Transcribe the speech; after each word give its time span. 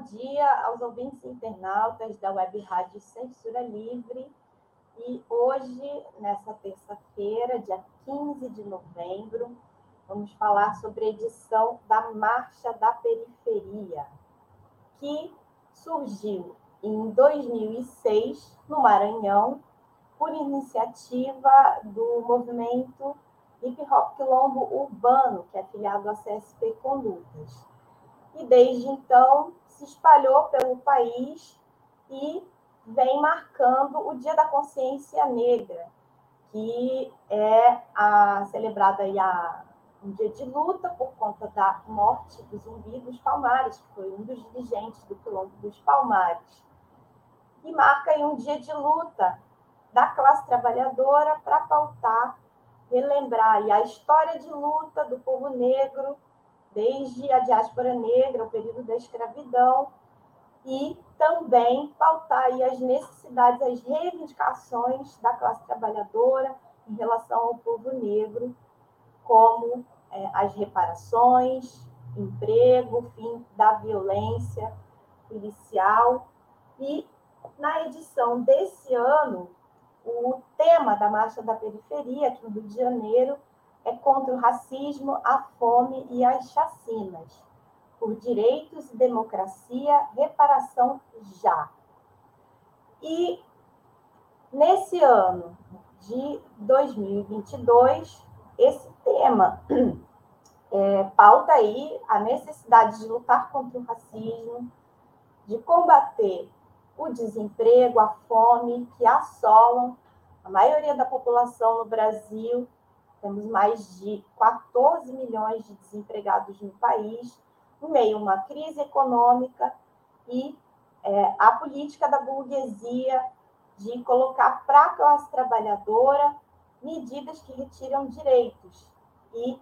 Bom 0.00 0.16
dia 0.16 0.64
aos 0.64 0.80
ouvintes 0.80 1.22
internautas 1.22 2.16
da 2.20 2.32
Web 2.32 2.58
Rádio 2.60 2.98
Censura 3.00 3.60
Livre. 3.60 4.26
E 4.96 5.22
hoje, 5.28 6.06
nessa 6.18 6.54
terça-feira, 6.54 7.58
dia 7.58 7.84
15 8.06 8.48
de 8.48 8.64
novembro, 8.64 9.54
vamos 10.08 10.32
falar 10.34 10.72
sobre 10.76 11.04
a 11.04 11.08
edição 11.08 11.80
da 11.86 12.12
Marcha 12.12 12.72
da 12.72 12.92
Periferia, 12.92 14.06
que 14.98 15.30
surgiu 15.74 16.56
em 16.82 17.10
2006 17.10 18.58
no 18.70 18.80
Maranhão 18.80 19.62
por 20.18 20.32
iniciativa 20.32 21.80
do 21.84 22.22
movimento 22.22 23.14
Hip 23.62 23.82
Hop 23.82 24.16
Quilombo 24.16 24.66
Urbano, 24.72 25.44
que 25.52 25.58
é 25.58 25.60
afiliado 25.60 26.08
à 26.08 26.14
CSP 26.14 26.72
Condutas. 26.82 27.68
E 28.36 28.46
desde 28.46 28.88
então 28.88 29.52
se 29.80 29.84
espalhou 29.84 30.44
pelo 30.44 30.76
país 30.76 31.58
e 32.10 32.46
vem 32.86 33.20
marcando 33.20 34.06
o 34.06 34.14
Dia 34.18 34.34
da 34.34 34.44
Consciência 34.44 35.24
Negra, 35.26 35.88
que 36.50 37.12
é 37.30 37.80
a, 37.94 38.44
celebrada 38.46 39.04
aí 39.04 39.18
a, 39.18 39.64
um 40.04 40.10
dia 40.12 40.28
de 40.28 40.44
luta 40.44 40.90
por 40.90 41.12
conta 41.12 41.48
da 41.48 41.80
morte 41.86 42.42
do 42.44 42.58
Zumbi 42.58 43.00
dos 43.00 43.18
Palmares, 43.20 43.78
que 43.78 43.94
foi 43.94 44.10
um 44.10 44.22
dos 44.22 44.42
dirigentes 44.50 45.02
do 45.04 45.14
Quilombo 45.16 45.52
dos 45.62 45.78
Palmares. 45.80 46.62
E 47.64 47.72
marca 47.72 48.10
aí 48.10 48.22
um 48.22 48.36
dia 48.36 48.60
de 48.60 48.72
luta 48.74 49.38
da 49.94 50.08
classe 50.08 50.44
trabalhadora 50.46 51.40
para 51.42 51.60
pautar, 51.60 52.38
relembrar 52.90 53.62
a 53.62 53.80
história 53.80 54.38
de 54.38 54.50
luta 54.50 55.04
do 55.06 55.18
povo 55.20 55.48
negro 55.48 56.18
desde 56.72 57.30
a 57.32 57.40
diáspora 57.40 57.94
negra, 57.94 58.44
o 58.44 58.50
período 58.50 58.82
da 58.82 58.96
escravidão, 58.96 59.88
e 60.64 60.96
também 61.16 61.88
pautar 61.98 62.48
as 62.62 62.78
necessidades, 62.80 63.62
as 63.62 63.82
reivindicações 63.82 65.18
da 65.18 65.32
classe 65.34 65.64
trabalhadora 65.66 66.54
em 66.88 66.94
relação 66.94 67.38
ao 67.38 67.54
povo 67.56 67.92
negro, 67.92 68.54
como 69.24 69.84
é, 70.10 70.30
as 70.34 70.54
reparações, 70.54 71.86
emprego, 72.16 73.10
fim 73.14 73.44
da 73.56 73.74
violência 73.74 74.72
policial. 75.28 76.28
E 76.78 77.06
na 77.58 77.86
edição 77.86 78.42
desse 78.42 78.94
ano, 78.94 79.50
o 80.04 80.40
tema 80.56 80.96
da 80.96 81.08
Marcha 81.08 81.42
da 81.42 81.54
Periferia, 81.54 82.28
aqui 82.28 82.42
no 82.42 82.50
Rio 82.50 82.62
de 82.62 82.74
Janeiro, 82.74 83.38
é 83.84 83.92
contra 83.96 84.34
o 84.34 84.38
racismo, 84.38 85.18
a 85.24 85.44
fome 85.58 86.06
e 86.10 86.24
as 86.24 86.50
chacinas. 86.50 87.42
Por 87.98 88.14
direitos 88.16 88.88
democracia, 88.90 90.08
reparação 90.16 91.00
já. 91.42 91.70
E 93.02 93.42
nesse 94.52 95.02
ano 95.02 95.56
de 96.00 96.40
2022, 96.58 98.26
esse 98.58 98.90
tema 99.04 99.60
é, 100.72 101.04
pauta 101.16 101.52
aí 101.52 102.00
a 102.08 102.20
necessidade 102.20 102.98
de 103.00 103.06
lutar 103.06 103.50
contra 103.50 103.78
o 103.78 103.84
racismo, 103.84 104.70
de 105.46 105.58
combater 105.58 106.48
o 106.96 107.08
desemprego, 107.08 107.98
a 107.98 108.08
fome 108.28 108.86
que 108.96 109.06
assolam 109.06 109.96
a 110.44 110.50
maioria 110.50 110.94
da 110.94 111.04
população 111.04 111.78
no 111.78 111.84
Brasil 111.84 112.68
temos 113.20 113.44
mais 113.46 113.98
de 113.98 114.24
14 114.38 115.12
milhões 115.12 115.64
de 115.66 115.74
desempregados 115.74 116.60
no 116.60 116.70
país, 116.72 117.40
no 117.80 117.88
meio 117.88 118.18
a 118.18 118.20
uma 118.20 118.38
crise 118.42 118.80
econômica 118.80 119.72
e 120.28 120.56
é, 121.02 121.34
a 121.38 121.52
política 121.52 122.08
da 122.08 122.20
burguesia 122.20 123.24
de 123.78 124.02
colocar 124.02 124.64
para 124.66 124.84
a 124.84 124.90
classe 124.90 125.30
trabalhadora 125.30 126.36
medidas 126.82 127.40
que 127.42 127.52
retiram 127.52 128.06
direitos 128.06 128.90
e 129.34 129.58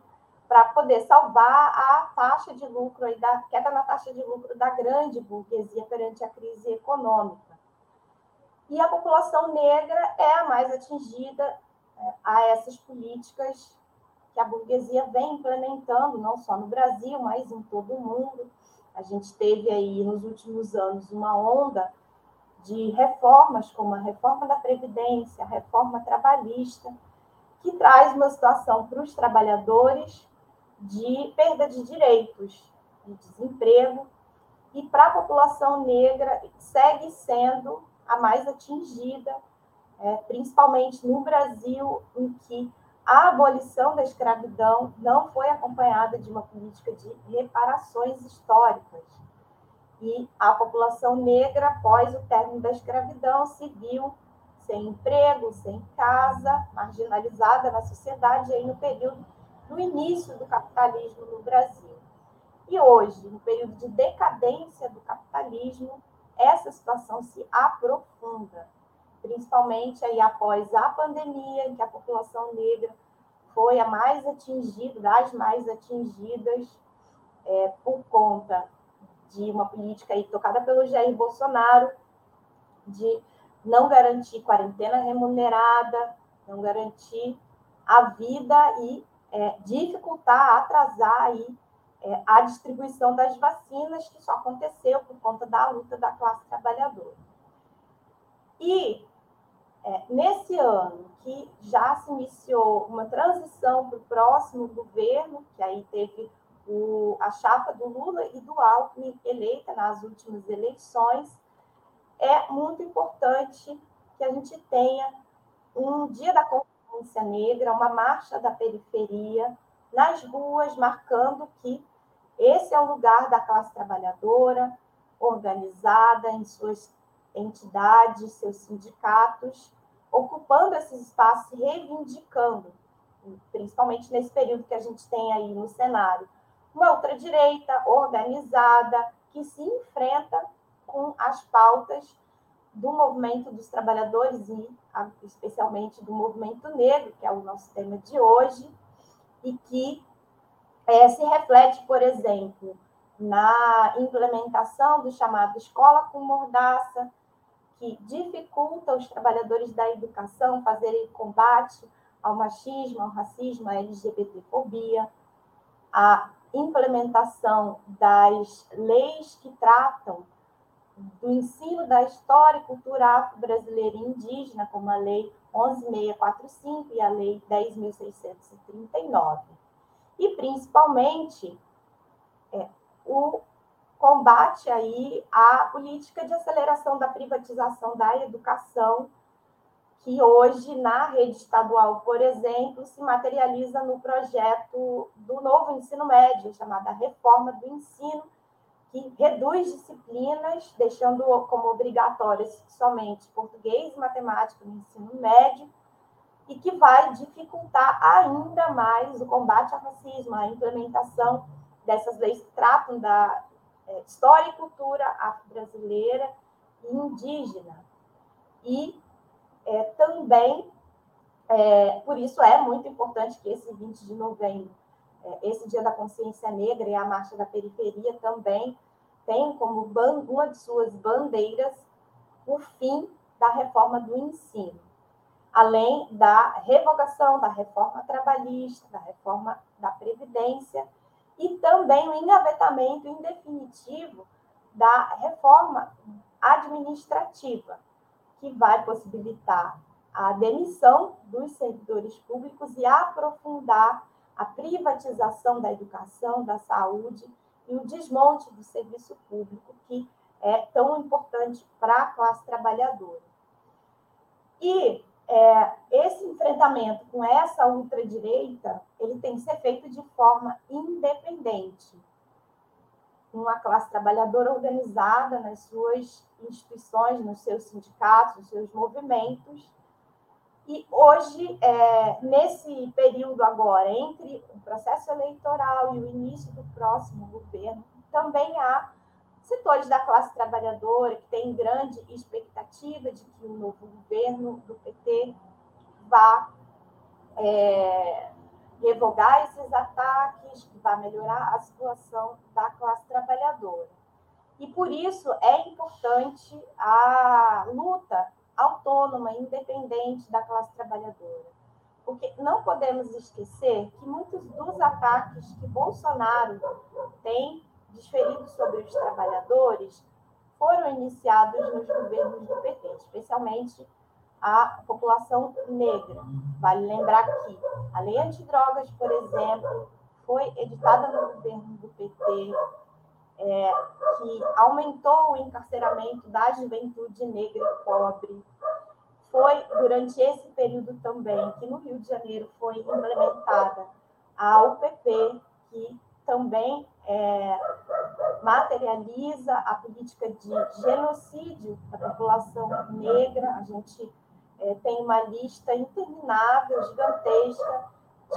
para 0.49 0.65
poder 0.71 1.03
salvar 1.03 1.73
a 1.77 2.11
taxa 2.17 2.55
de 2.55 2.67
lucro 2.67 3.05
aí 3.05 3.19
da 3.19 3.43
queda 3.51 3.71
na 3.71 3.83
taxa 3.83 4.13
de 4.13 4.23
lucro 4.23 4.57
da 4.57 4.71
grande 4.71 5.21
burguesia 5.21 5.85
perante 5.85 6.25
a 6.25 6.29
crise 6.29 6.73
econômica. 6.73 7.59
E 8.71 8.81
a 8.81 8.89
população 8.89 9.53
negra 9.55 10.15
é 10.19 10.39
a 10.39 10.45
mais 10.45 10.73
atingida 10.73 11.59
a 12.25 12.42
essas 12.48 12.76
políticas 12.76 13.76
que 14.32 14.41
a 14.41 14.44
burguesia 14.44 15.04
vem 15.06 15.34
implementando, 15.34 16.19
não 16.19 16.36
só 16.36 16.56
no 16.56 16.66
Brasil, 16.66 17.19
mas 17.20 17.50
em 17.50 17.62
todo 17.62 17.94
o 17.94 18.00
mundo. 18.00 18.50
A 18.94 19.03
gente 19.03 19.32
teve 19.34 19.70
aí 19.70 20.03
nos 20.04 20.25
últimos 20.25 20.75
anos 20.75 21.10
uma 21.10 21.36
onda 21.36 21.92
de 22.62 22.91
reformas, 22.91 23.70
como 23.70 23.94
a 23.94 24.00
reforma 24.00 24.47
da 24.47 24.56
Previdência, 24.56 25.44
a 25.44 25.47
reforma 25.47 26.00
trabalhista, 26.00 26.92
que 27.62 27.72
traz 27.72 28.15
uma 28.15 28.30
situação 28.30 28.86
para 28.86 29.03
os 29.03 29.15
trabalhadores 29.15 30.28
de 30.80 31.32
perda 31.36 31.69
de 31.69 31.82
direitos, 31.82 32.62
de 33.04 33.15
desemprego, 33.15 34.06
e 34.75 34.82
para 34.82 35.06
a 35.06 35.10
população 35.10 35.84
negra 35.84 36.42
segue 36.59 37.10
sendo 37.10 37.82
a 38.06 38.19
mais 38.19 38.47
atingida 38.47 39.34
é, 40.00 40.16
principalmente 40.28 41.06
no 41.06 41.20
Brasil, 41.20 42.03
em 42.16 42.32
que 42.32 42.72
a 43.04 43.28
abolição 43.28 43.97
da 43.97 44.03
escravidão 44.03 44.92
não 44.98 45.28
foi 45.28 45.48
acompanhada 45.48 46.19
de 46.19 46.31
uma 46.31 46.42
política 46.42 46.92
de 46.92 47.10
reparações 47.31 48.20
históricas. 48.20 49.03
E 50.00 50.28
a 50.38 50.53
população 50.53 51.16
negra, 51.16 51.69
após 51.69 52.14
o 52.14 52.20
término 52.28 52.60
da 52.60 52.70
escravidão, 52.70 53.47
se 53.47 53.69
viu 53.70 54.14
sem 54.59 54.88
emprego, 54.88 55.53
sem 55.53 55.82
casa, 55.97 56.69
marginalizada 56.75 57.70
na 57.70 57.82
sociedade, 57.82 58.53
aí 58.53 58.66
no 58.66 58.76
período 58.76 59.25
do 59.69 59.80
início 59.80 60.36
do 60.36 60.47
capitalismo 60.47 61.25
no 61.26 61.42
Brasil. 61.42 61.97
E 62.69 62.78
hoje, 62.78 63.26
no 63.28 63.41
período 63.41 63.72
de 63.76 63.88
decadência 63.88 64.91
do 64.91 65.00
capitalismo, 65.00 66.03
essa 66.36 66.70
situação 66.70 67.22
se 67.22 67.44
aprofunda 67.50 68.69
principalmente 69.23 70.05
aí 70.05 70.21
após 70.21 70.73
a 70.75 70.89
pandemia, 70.91 71.69
em 71.69 71.75
que 71.75 71.83
a 71.83 71.87
população 71.87 72.53
negra 72.55 72.91
foi 73.55 73.81
a 73.81 73.89
mais 73.89 74.27
atingida, 74.27 75.01
das 75.01 75.33
mais 75.33 75.69
atingidas, 75.69 76.79
é, 77.45 77.73
por 77.83 78.05
conta 78.11 78.65
de 79.31 79.51
uma 79.51 79.67
política 79.67 80.15
aí 80.15 80.25
tocada 80.25 80.61
pelo 80.61 80.87
Jair 80.87 81.15
Bolsonaro, 81.15 81.91
de 82.87 83.23
não 83.65 83.89
garantir 83.89 84.43
quarentena 84.43 84.99
remunerada, 84.99 86.17
não 86.47 86.61
garantir 86.61 87.39
a 87.87 88.03
vida 88.11 88.81
e 88.81 89.05
é, 89.33 89.59
dificultar, 89.65 90.59
atrasar 90.59 91.23
aí, 91.23 91.59
é, 92.03 92.23
a 92.27 92.43
distribuição 92.43 93.15
das 93.15 93.37
vacinas, 93.39 94.09
que 94.09 94.23
só 94.23 94.33
aconteceu 94.33 95.01
por 95.01 95.19
conta 95.21 95.47
da 95.47 95.71
luta 95.71 95.97
da 95.97 96.13
classe 96.13 96.45
trabalhadora. 96.47 97.16
E 98.60 99.04
é, 99.84 100.03
nesse 100.09 100.59
ano 100.59 101.07
que 101.21 101.51
já 101.63 101.97
se 101.97 102.10
iniciou 102.10 102.86
uma 102.86 103.07
transição 103.07 103.89
para 103.89 103.98
o 103.98 104.03
próximo 104.03 104.69
governo, 104.69 105.45
que 105.57 105.63
aí 105.63 105.86
teve 105.91 106.30
o, 106.66 107.16
a 107.21 107.30
chapa 107.30 107.72
do 107.72 107.89
Lula 107.89 108.25
e 108.34 108.41
do 108.41 108.59
Alckmin 108.60 109.19
eleita 109.25 109.75
nas 109.75 110.03
últimas 110.03 110.48
eleições, 110.48 111.30
é 112.19 112.51
muito 112.51 112.83
importante 112.83 113.80
que 114.16 114.25
a 114.25 114.33
gente 114.33 114.59
tenha 114.71 115.13
um 115.75 116.09
dia 116.09 116.33
da 116.33 116.45
consciência 116.45 117.22
negra, 117.22 117.72
uma 117.72 117.89
marcha 117.91 118.39
da 118.41 118.51
periferia 118.51 119.57
nas 119.92 120.22
ruas, 120.25 120.77
marcando 120.77 121.48
que 121.63 121.83
esse 122.39 122.75
é 122.75 122.80
o 122.80 122.86
lugar 122.86 123.30
da 123.30 123.41
classe 123.41 123.72
trabalhadora, 123.72 124.77
organizada 125.19 126.30
em 126.30 126.45
suas 126.45 126.95
entidades, 127.39 128.33
seus 128.33 128.57
sindicatos, 128.57 129.73
ocupando 130.11 130.75
esses 130.75 131.01
espaços 131.03 131.59
reivindicando, 131.59 132.73
principalmente 133.53 134.13
nesse 134.13 134.31
período 134.31 134.65
que 134.65 134.75
a 134.75 134.81
gente 134.81 135.09
tem 135.09 135.33
aí 135.33 135.55
no 135.55 135.69
cenário, 135.69 136.29
uma 136.75 136.93
outra 136.93 137.17
direita 137.17 137.83
organizada 137.87 139.13
que 139.31 139.45
se 139.45 139.63
enfrenta 139.63 140.45
com 140.87 141.15
as 141.19 141.43
pautas 141.45 142.19
do 142.73 142.93
movimento 142.93 143.51
dos 143.51 143.69
trabalhadores 143.69 144.49
e 144.49 144.69
especialmente 145.23 146.03
do 146.05 146.13
movimento 146.13 146.69
negro, 146.77 147.13
que 147.19 147.27
é 147.27 147.31
o 147.31 147.41
nosso 147.41 147.71
tema 147.75 147.99
de 147.99 148.19
hoje, 148.19 148.69
e 149.43 149.53
que 149.53 150.05
é, 150.87 151.09
se 151.09 151.23
reflete, 151.25 151.85
por 151.87 152.01
exemplo, 152.03 152.77
na 153.19 153.95
implementação 153.99 155.03
do 155.03 155.11
chamado 155.11 155.59
Escola 155.59 156.05
com 156.13 156.21
Mordaça, 156.21 157.11
que 157.78 157.97
dificulta 158.03 158.97
os 158.97 159.09
trabalhadores 159.09 159.72
da 159.72 159.89
educação 159.91 160.63
fazerem 160.63 161.07
combate 161.09 161.89
ao 162.22 162.34
machismo, 162.34 163.01
ao 163.01 163.09
racismo, 163.09 163.69
à 163.69 163.77
LGBTfobia, 163.77 165.09
a 165.92 166.30
implementação 166.53 167.78
das 167.86 168.69
leis 168.72 169.39
que 169.41 169.51
tratam 169.53 170.27
do 171.21 171.30
ensino 171.30 171.86
da 171.86 172.03
história 172.03 172.59
e 172.59 172.65
cultura 172.65 173.07
afro-brasileira 173.07 173.97
e 173.97 174.01
indígena, 174.01 174.66
como 174.66 174.91
a 174.91 174.97
Lei 174.97 175.33
11.645 175.54 176.86
e 176.92 177.01
a 177.01 177.09
Lei 177.09 177.41
10.639. 177.48 179.41
E, 180.19 180.30
principalmente, 180.30 181.57
é, 182.53 182.66
o 183.07 183.41
combate 183.98 184.71
aí 184.71 185.24
à 185.30 185.68
política 185.72 186.24
de 186.24 186.33
aceleração 186.33 186.98
da 186.98 187.09
privatização 187.09 187.97
da 187.97 188.16
educação, 188.18 189.10
que 189.98 190.22
hoje, 190.22 190.74
na 190.77 191.06
rede 191.06 191.36
estadual, 191.36 192.00
por 192.00 192.21
exemplo, 192.21 192.86
se 192.86 193.00
materializa 193.00 193.83
no 193.83 193.98
projeto 194.00 195.10
do 195.16 195.41
novo 195.41 195.72
ensino 195.72 196.06
médio, 196.06 196.54
chamada 196.54 196.92
Reforma 196.92 197.53
do 197.53 197.66
Ensino, 197.66 198.22
que 198.91 199.00
reduz 199.18 199.72
disciplinas, 199.72 200.72
deixando 200.78 201.22
como 201.48 201.68
obrigatórias 201.68 202.62
somente 202.68 203.28
português 203.28 203.92
e 203.92 203.98
matemática 203.98 204.65
no 204.65 204.77
ensino 204.77 205.10
médio, 205.15 205.68
e 206.48 206.54
que 206.59 206.71
vai 206.71 207.12
dificultar 207.12 208.03
ainda 208.03 208.71
mais 208.71 209.21
o 209.21 209.27
combate 209.27 209.74
ao 209.74 209.80
racismo, 209.80 210.34
a 210.34 210.47
implementação 210.47 211.44
dessas 211.84 212.16
leis 212.18 212.41
que 212.41 212.51
tratam 212.53 212.98
da 212.98 213.44
é, 213.89 214.01
história 214.07 214.51
e 214.51 214.53
cultura 214.53 215.05
afro-brasileira 215.19 216.31
e 216.85 216.95
indígena. 216.95 217.85
E 218.65 219.01
é, 219.67 219.83
também, 219.97 220.71
é, 221.49 222.01
por 222.01 222.19
isso 222.19 222.41
é 222.43 222.61
muito 222.61 222.87
importante 222.89 223.39
que 223.41 223.49
esse 223.49 223.73
20 223.73 224.05
de 224.05 224.15
novembro, 224.15 224.71
é, 225.25 225.49
esse 225.49 225.69
Dia 225.69 225.83
da 225.83 225.91
Consciência 225.91 226.51
Negra 226.51 226.89
e 226.89 226.95
a 226.95 227.05
Marcha 227.05 227.37
da 227.37 227.47
Periferia 227.47 228.13
também 228.15 228.77
tem 229.27 229.57
como 229.57 229.91
uma 230.29 230.49
de 230.49 230.59
suas 230.59 230.95
bandeiras 230.95 231.75
o 232.47 232.59
fim 232.59 233.09
da 233.39 233.51
reforma 233.51 234.01
do 234.01 234.17
ensino, 234.17 234.81
além 235.53 236.09
da 236.11 236.53
revogação 236.61 237.39
da 237.39 237.49
reforma 237.49 238.03
trabalhista, 238.05 238.87
da 238.91 238.99
reforma 238.99 239.63
da 239.79 239.91
Previdência 239.91 240.87
e 241.39 241.57
também 241.59 242.09
o 242.09 242.15
engavetamento 242.15 243.07
em 243.07 243.15
definitivo 243.23 244.27
da 244.75 245.15
reforma 245.17 245.93
administrativa, 246.41 247.79
que 248.39 248.51
vai 248.53 248.85
possibilitar 248.85 249.81
a 250.13 250.33
demissão 250.33 251.17
dos 251.25 251.53
servidores 251.53 252.19
públicos 252.21 252.77
e 252.77 252.85
aprofundar 252.85 254.07
a 254.37 254.45
privatização 254.45 255.61
da 255.61 255.73
educação, 255.73 256.45
da 256.45 256.59
saúde 256.59 257.25
e 257.67 257.75
o 257.75 257.87
desmonte 257.87 258.52
do 258.52 258.62
serviço 258.62 259.17
público, 259.29 259.75
que 259.87 260.09
é 260.40 260.59
tão 260.73 261.00
importante 261.00 261.67
para 261.81 261.95
a 261.95 262.07
classe 262.07 262.45
trabalhadora. 262.45 263.21
E 264.61 265.05
é, 265.29 265.73
enfrentamento 266.49 267.04
com 267.12 267.23
essa 267.25 267.66
ultradireita, 267.66 268.80
ele 268.99 269.18
tem 269.18 269.35
que 269.35 269.42
ser 269.42 269.56
feito 269.61 269.88
de 269.90 270.02
forma 270.16 270.56
independente. 270.71 271.99
Uma 273.33 273.59
classe 273.61 273.90
trabalhadora 273.90 274.52
organizada 274.52 275.40
nas 275.40 275.61
suas 275.61 276.26
instituições, 276.49 277.25
nos 277.25 277.40
seus 277.40 277.64
sindicatos, 277.64 278.37
nos 278.37 278.49
seus 278.49 278.73
movimentos. 278.73 279.71
E 280.66 280.87
hoje, 280.90 281.59
é, 281.61 282.18
nesse 282.23 282.92
período 282.92 283.42
agora, 283.42 283.90
entre 283.90 284.44
o 284.54 284.61
processo 284.61 285.11
eleitoral 285.11 285.94
e 285.94 285.99
o 285.99 286.06
início 286.09 286.50
do 286.52 286.64
próximo 286.75 287.26
governo, 287.26 287.85
também 288.11 288.59
há 288.59 288.92
setores 289.42 289.88
da 289.88 289.99
classe 290.00 290.33
trabalhadora 290.35 291.16
que 291.16 291.28
têm 291.28 291.54
grande 291.54 292.02
expectativa 292.09 293.11
de 293.11 293.25
que 293.25 293.47
o 293.47 293.54
novo 293.54 293.87
governo 293.87 294.62
do 294.66 294.75
PT 294.75 295.35
vá 296.09 296.50
é, 297.37 298.31
revogar 298.83 299.45
esses 299.45 299.73
ataques, 299.73 300.64
que 300.64 300.78
vá 300.78 300.97
melhorar 300.97 301.55
a 301.55 301.59
situação 301.61 302.38
da 302.55 302.71
classe 302.71 303.07
trabalhadora. 303.07 303.88
E 304.59 304.66
por 304.66 304.90
isso 304.90 305.33
é 305.40 305.69
importante 305.69 306.61
a 306.76 307.66
luta 307.73 308.33
autônoma, 308.57 309.33
independente 309.35 310.31
da 310.31 310.43
classe 310.43 310.73
trabalhadora. 310.75 311.47
Porque 312.05 312.33
não 312.38 312.62
podemos 312.62 313.14
esquecer 313.14 313.90
que 313.90 314.07
muitos 314.07 314.43
dos 314.43 314.81
ataques 314.81 315.52
que 315.57 315.66
Bolsonaro 315.69 316.61
tem 317.23 317.62
desferidos 317.90 318.50
sobre 318.52 318.78
os 318.78 318.93
trabalhadores 318.93 320.04
foram 320.59 320.90
iniciados 320.90 321.73
nos 321.73 321.87
governos 321.87 322.43
do 322.47 322.57
PT, 322.57 322.88
especialmente 322.97 323.87
a 324.40 324.83
população 324.87 325.55
negra. 325.69 326.23
Vale 326.61 326.87
lembrar 326.87 327.25
que 327.45 327.59
a 327.95 328.00
lei 328.00 328.19
antidrogas, 328.19 328.90
por 328.93 329.11
exemplo, 329.11 329.88
foi 330.26 330.52
editada 330.57 331.09
no 331.09 331.33
governo 331.35 331.79
do 331.79 331.88
PT, 331.88 332.55
é, 333.38 333.73
que 334.19 334.45
aumentou 334.57 335.33
o 335.33 335.37
encarceramento 335.37 336.29
da 336.29 336.52
juventude 336.52 337.25
negra 337.26 337.62
e 337.62 337.85
pobre. 337.85 338.45
Foi 339.31 339.62
durante 339.79 340.21
esse 340.21 340.49
período 340.49 340.95
também 341.02 341.52
que 341.59 341.67
no 341.67 341.79
Rio 341.79 341.99
de 341.99 342.09
Janeiro 342.09 342.50
foi 342.59 342.79
implementada 342.79 343.87
a 344.37 344.62
UPP, 344.62 345.40
que 345.71 346.00
também 346.25 346.87
é, 347.07 347.59
materializa 348.43 349.55
a 349.55 349.75
política 349.76 350.30
de 350.30 350.50
genocídio 350.80 351.78
da 351.90 351.99
população 351.99 352.68
negra. 352.92 353.57
A 353.57 353.62
gente 353.62 354.12
é, 354.60 354.74
tem 354.76 354.96
uma 355.02 355.22
lista 355.24 355.74
interminável, 355.74 356.82
gigantesca, 356.84 357.84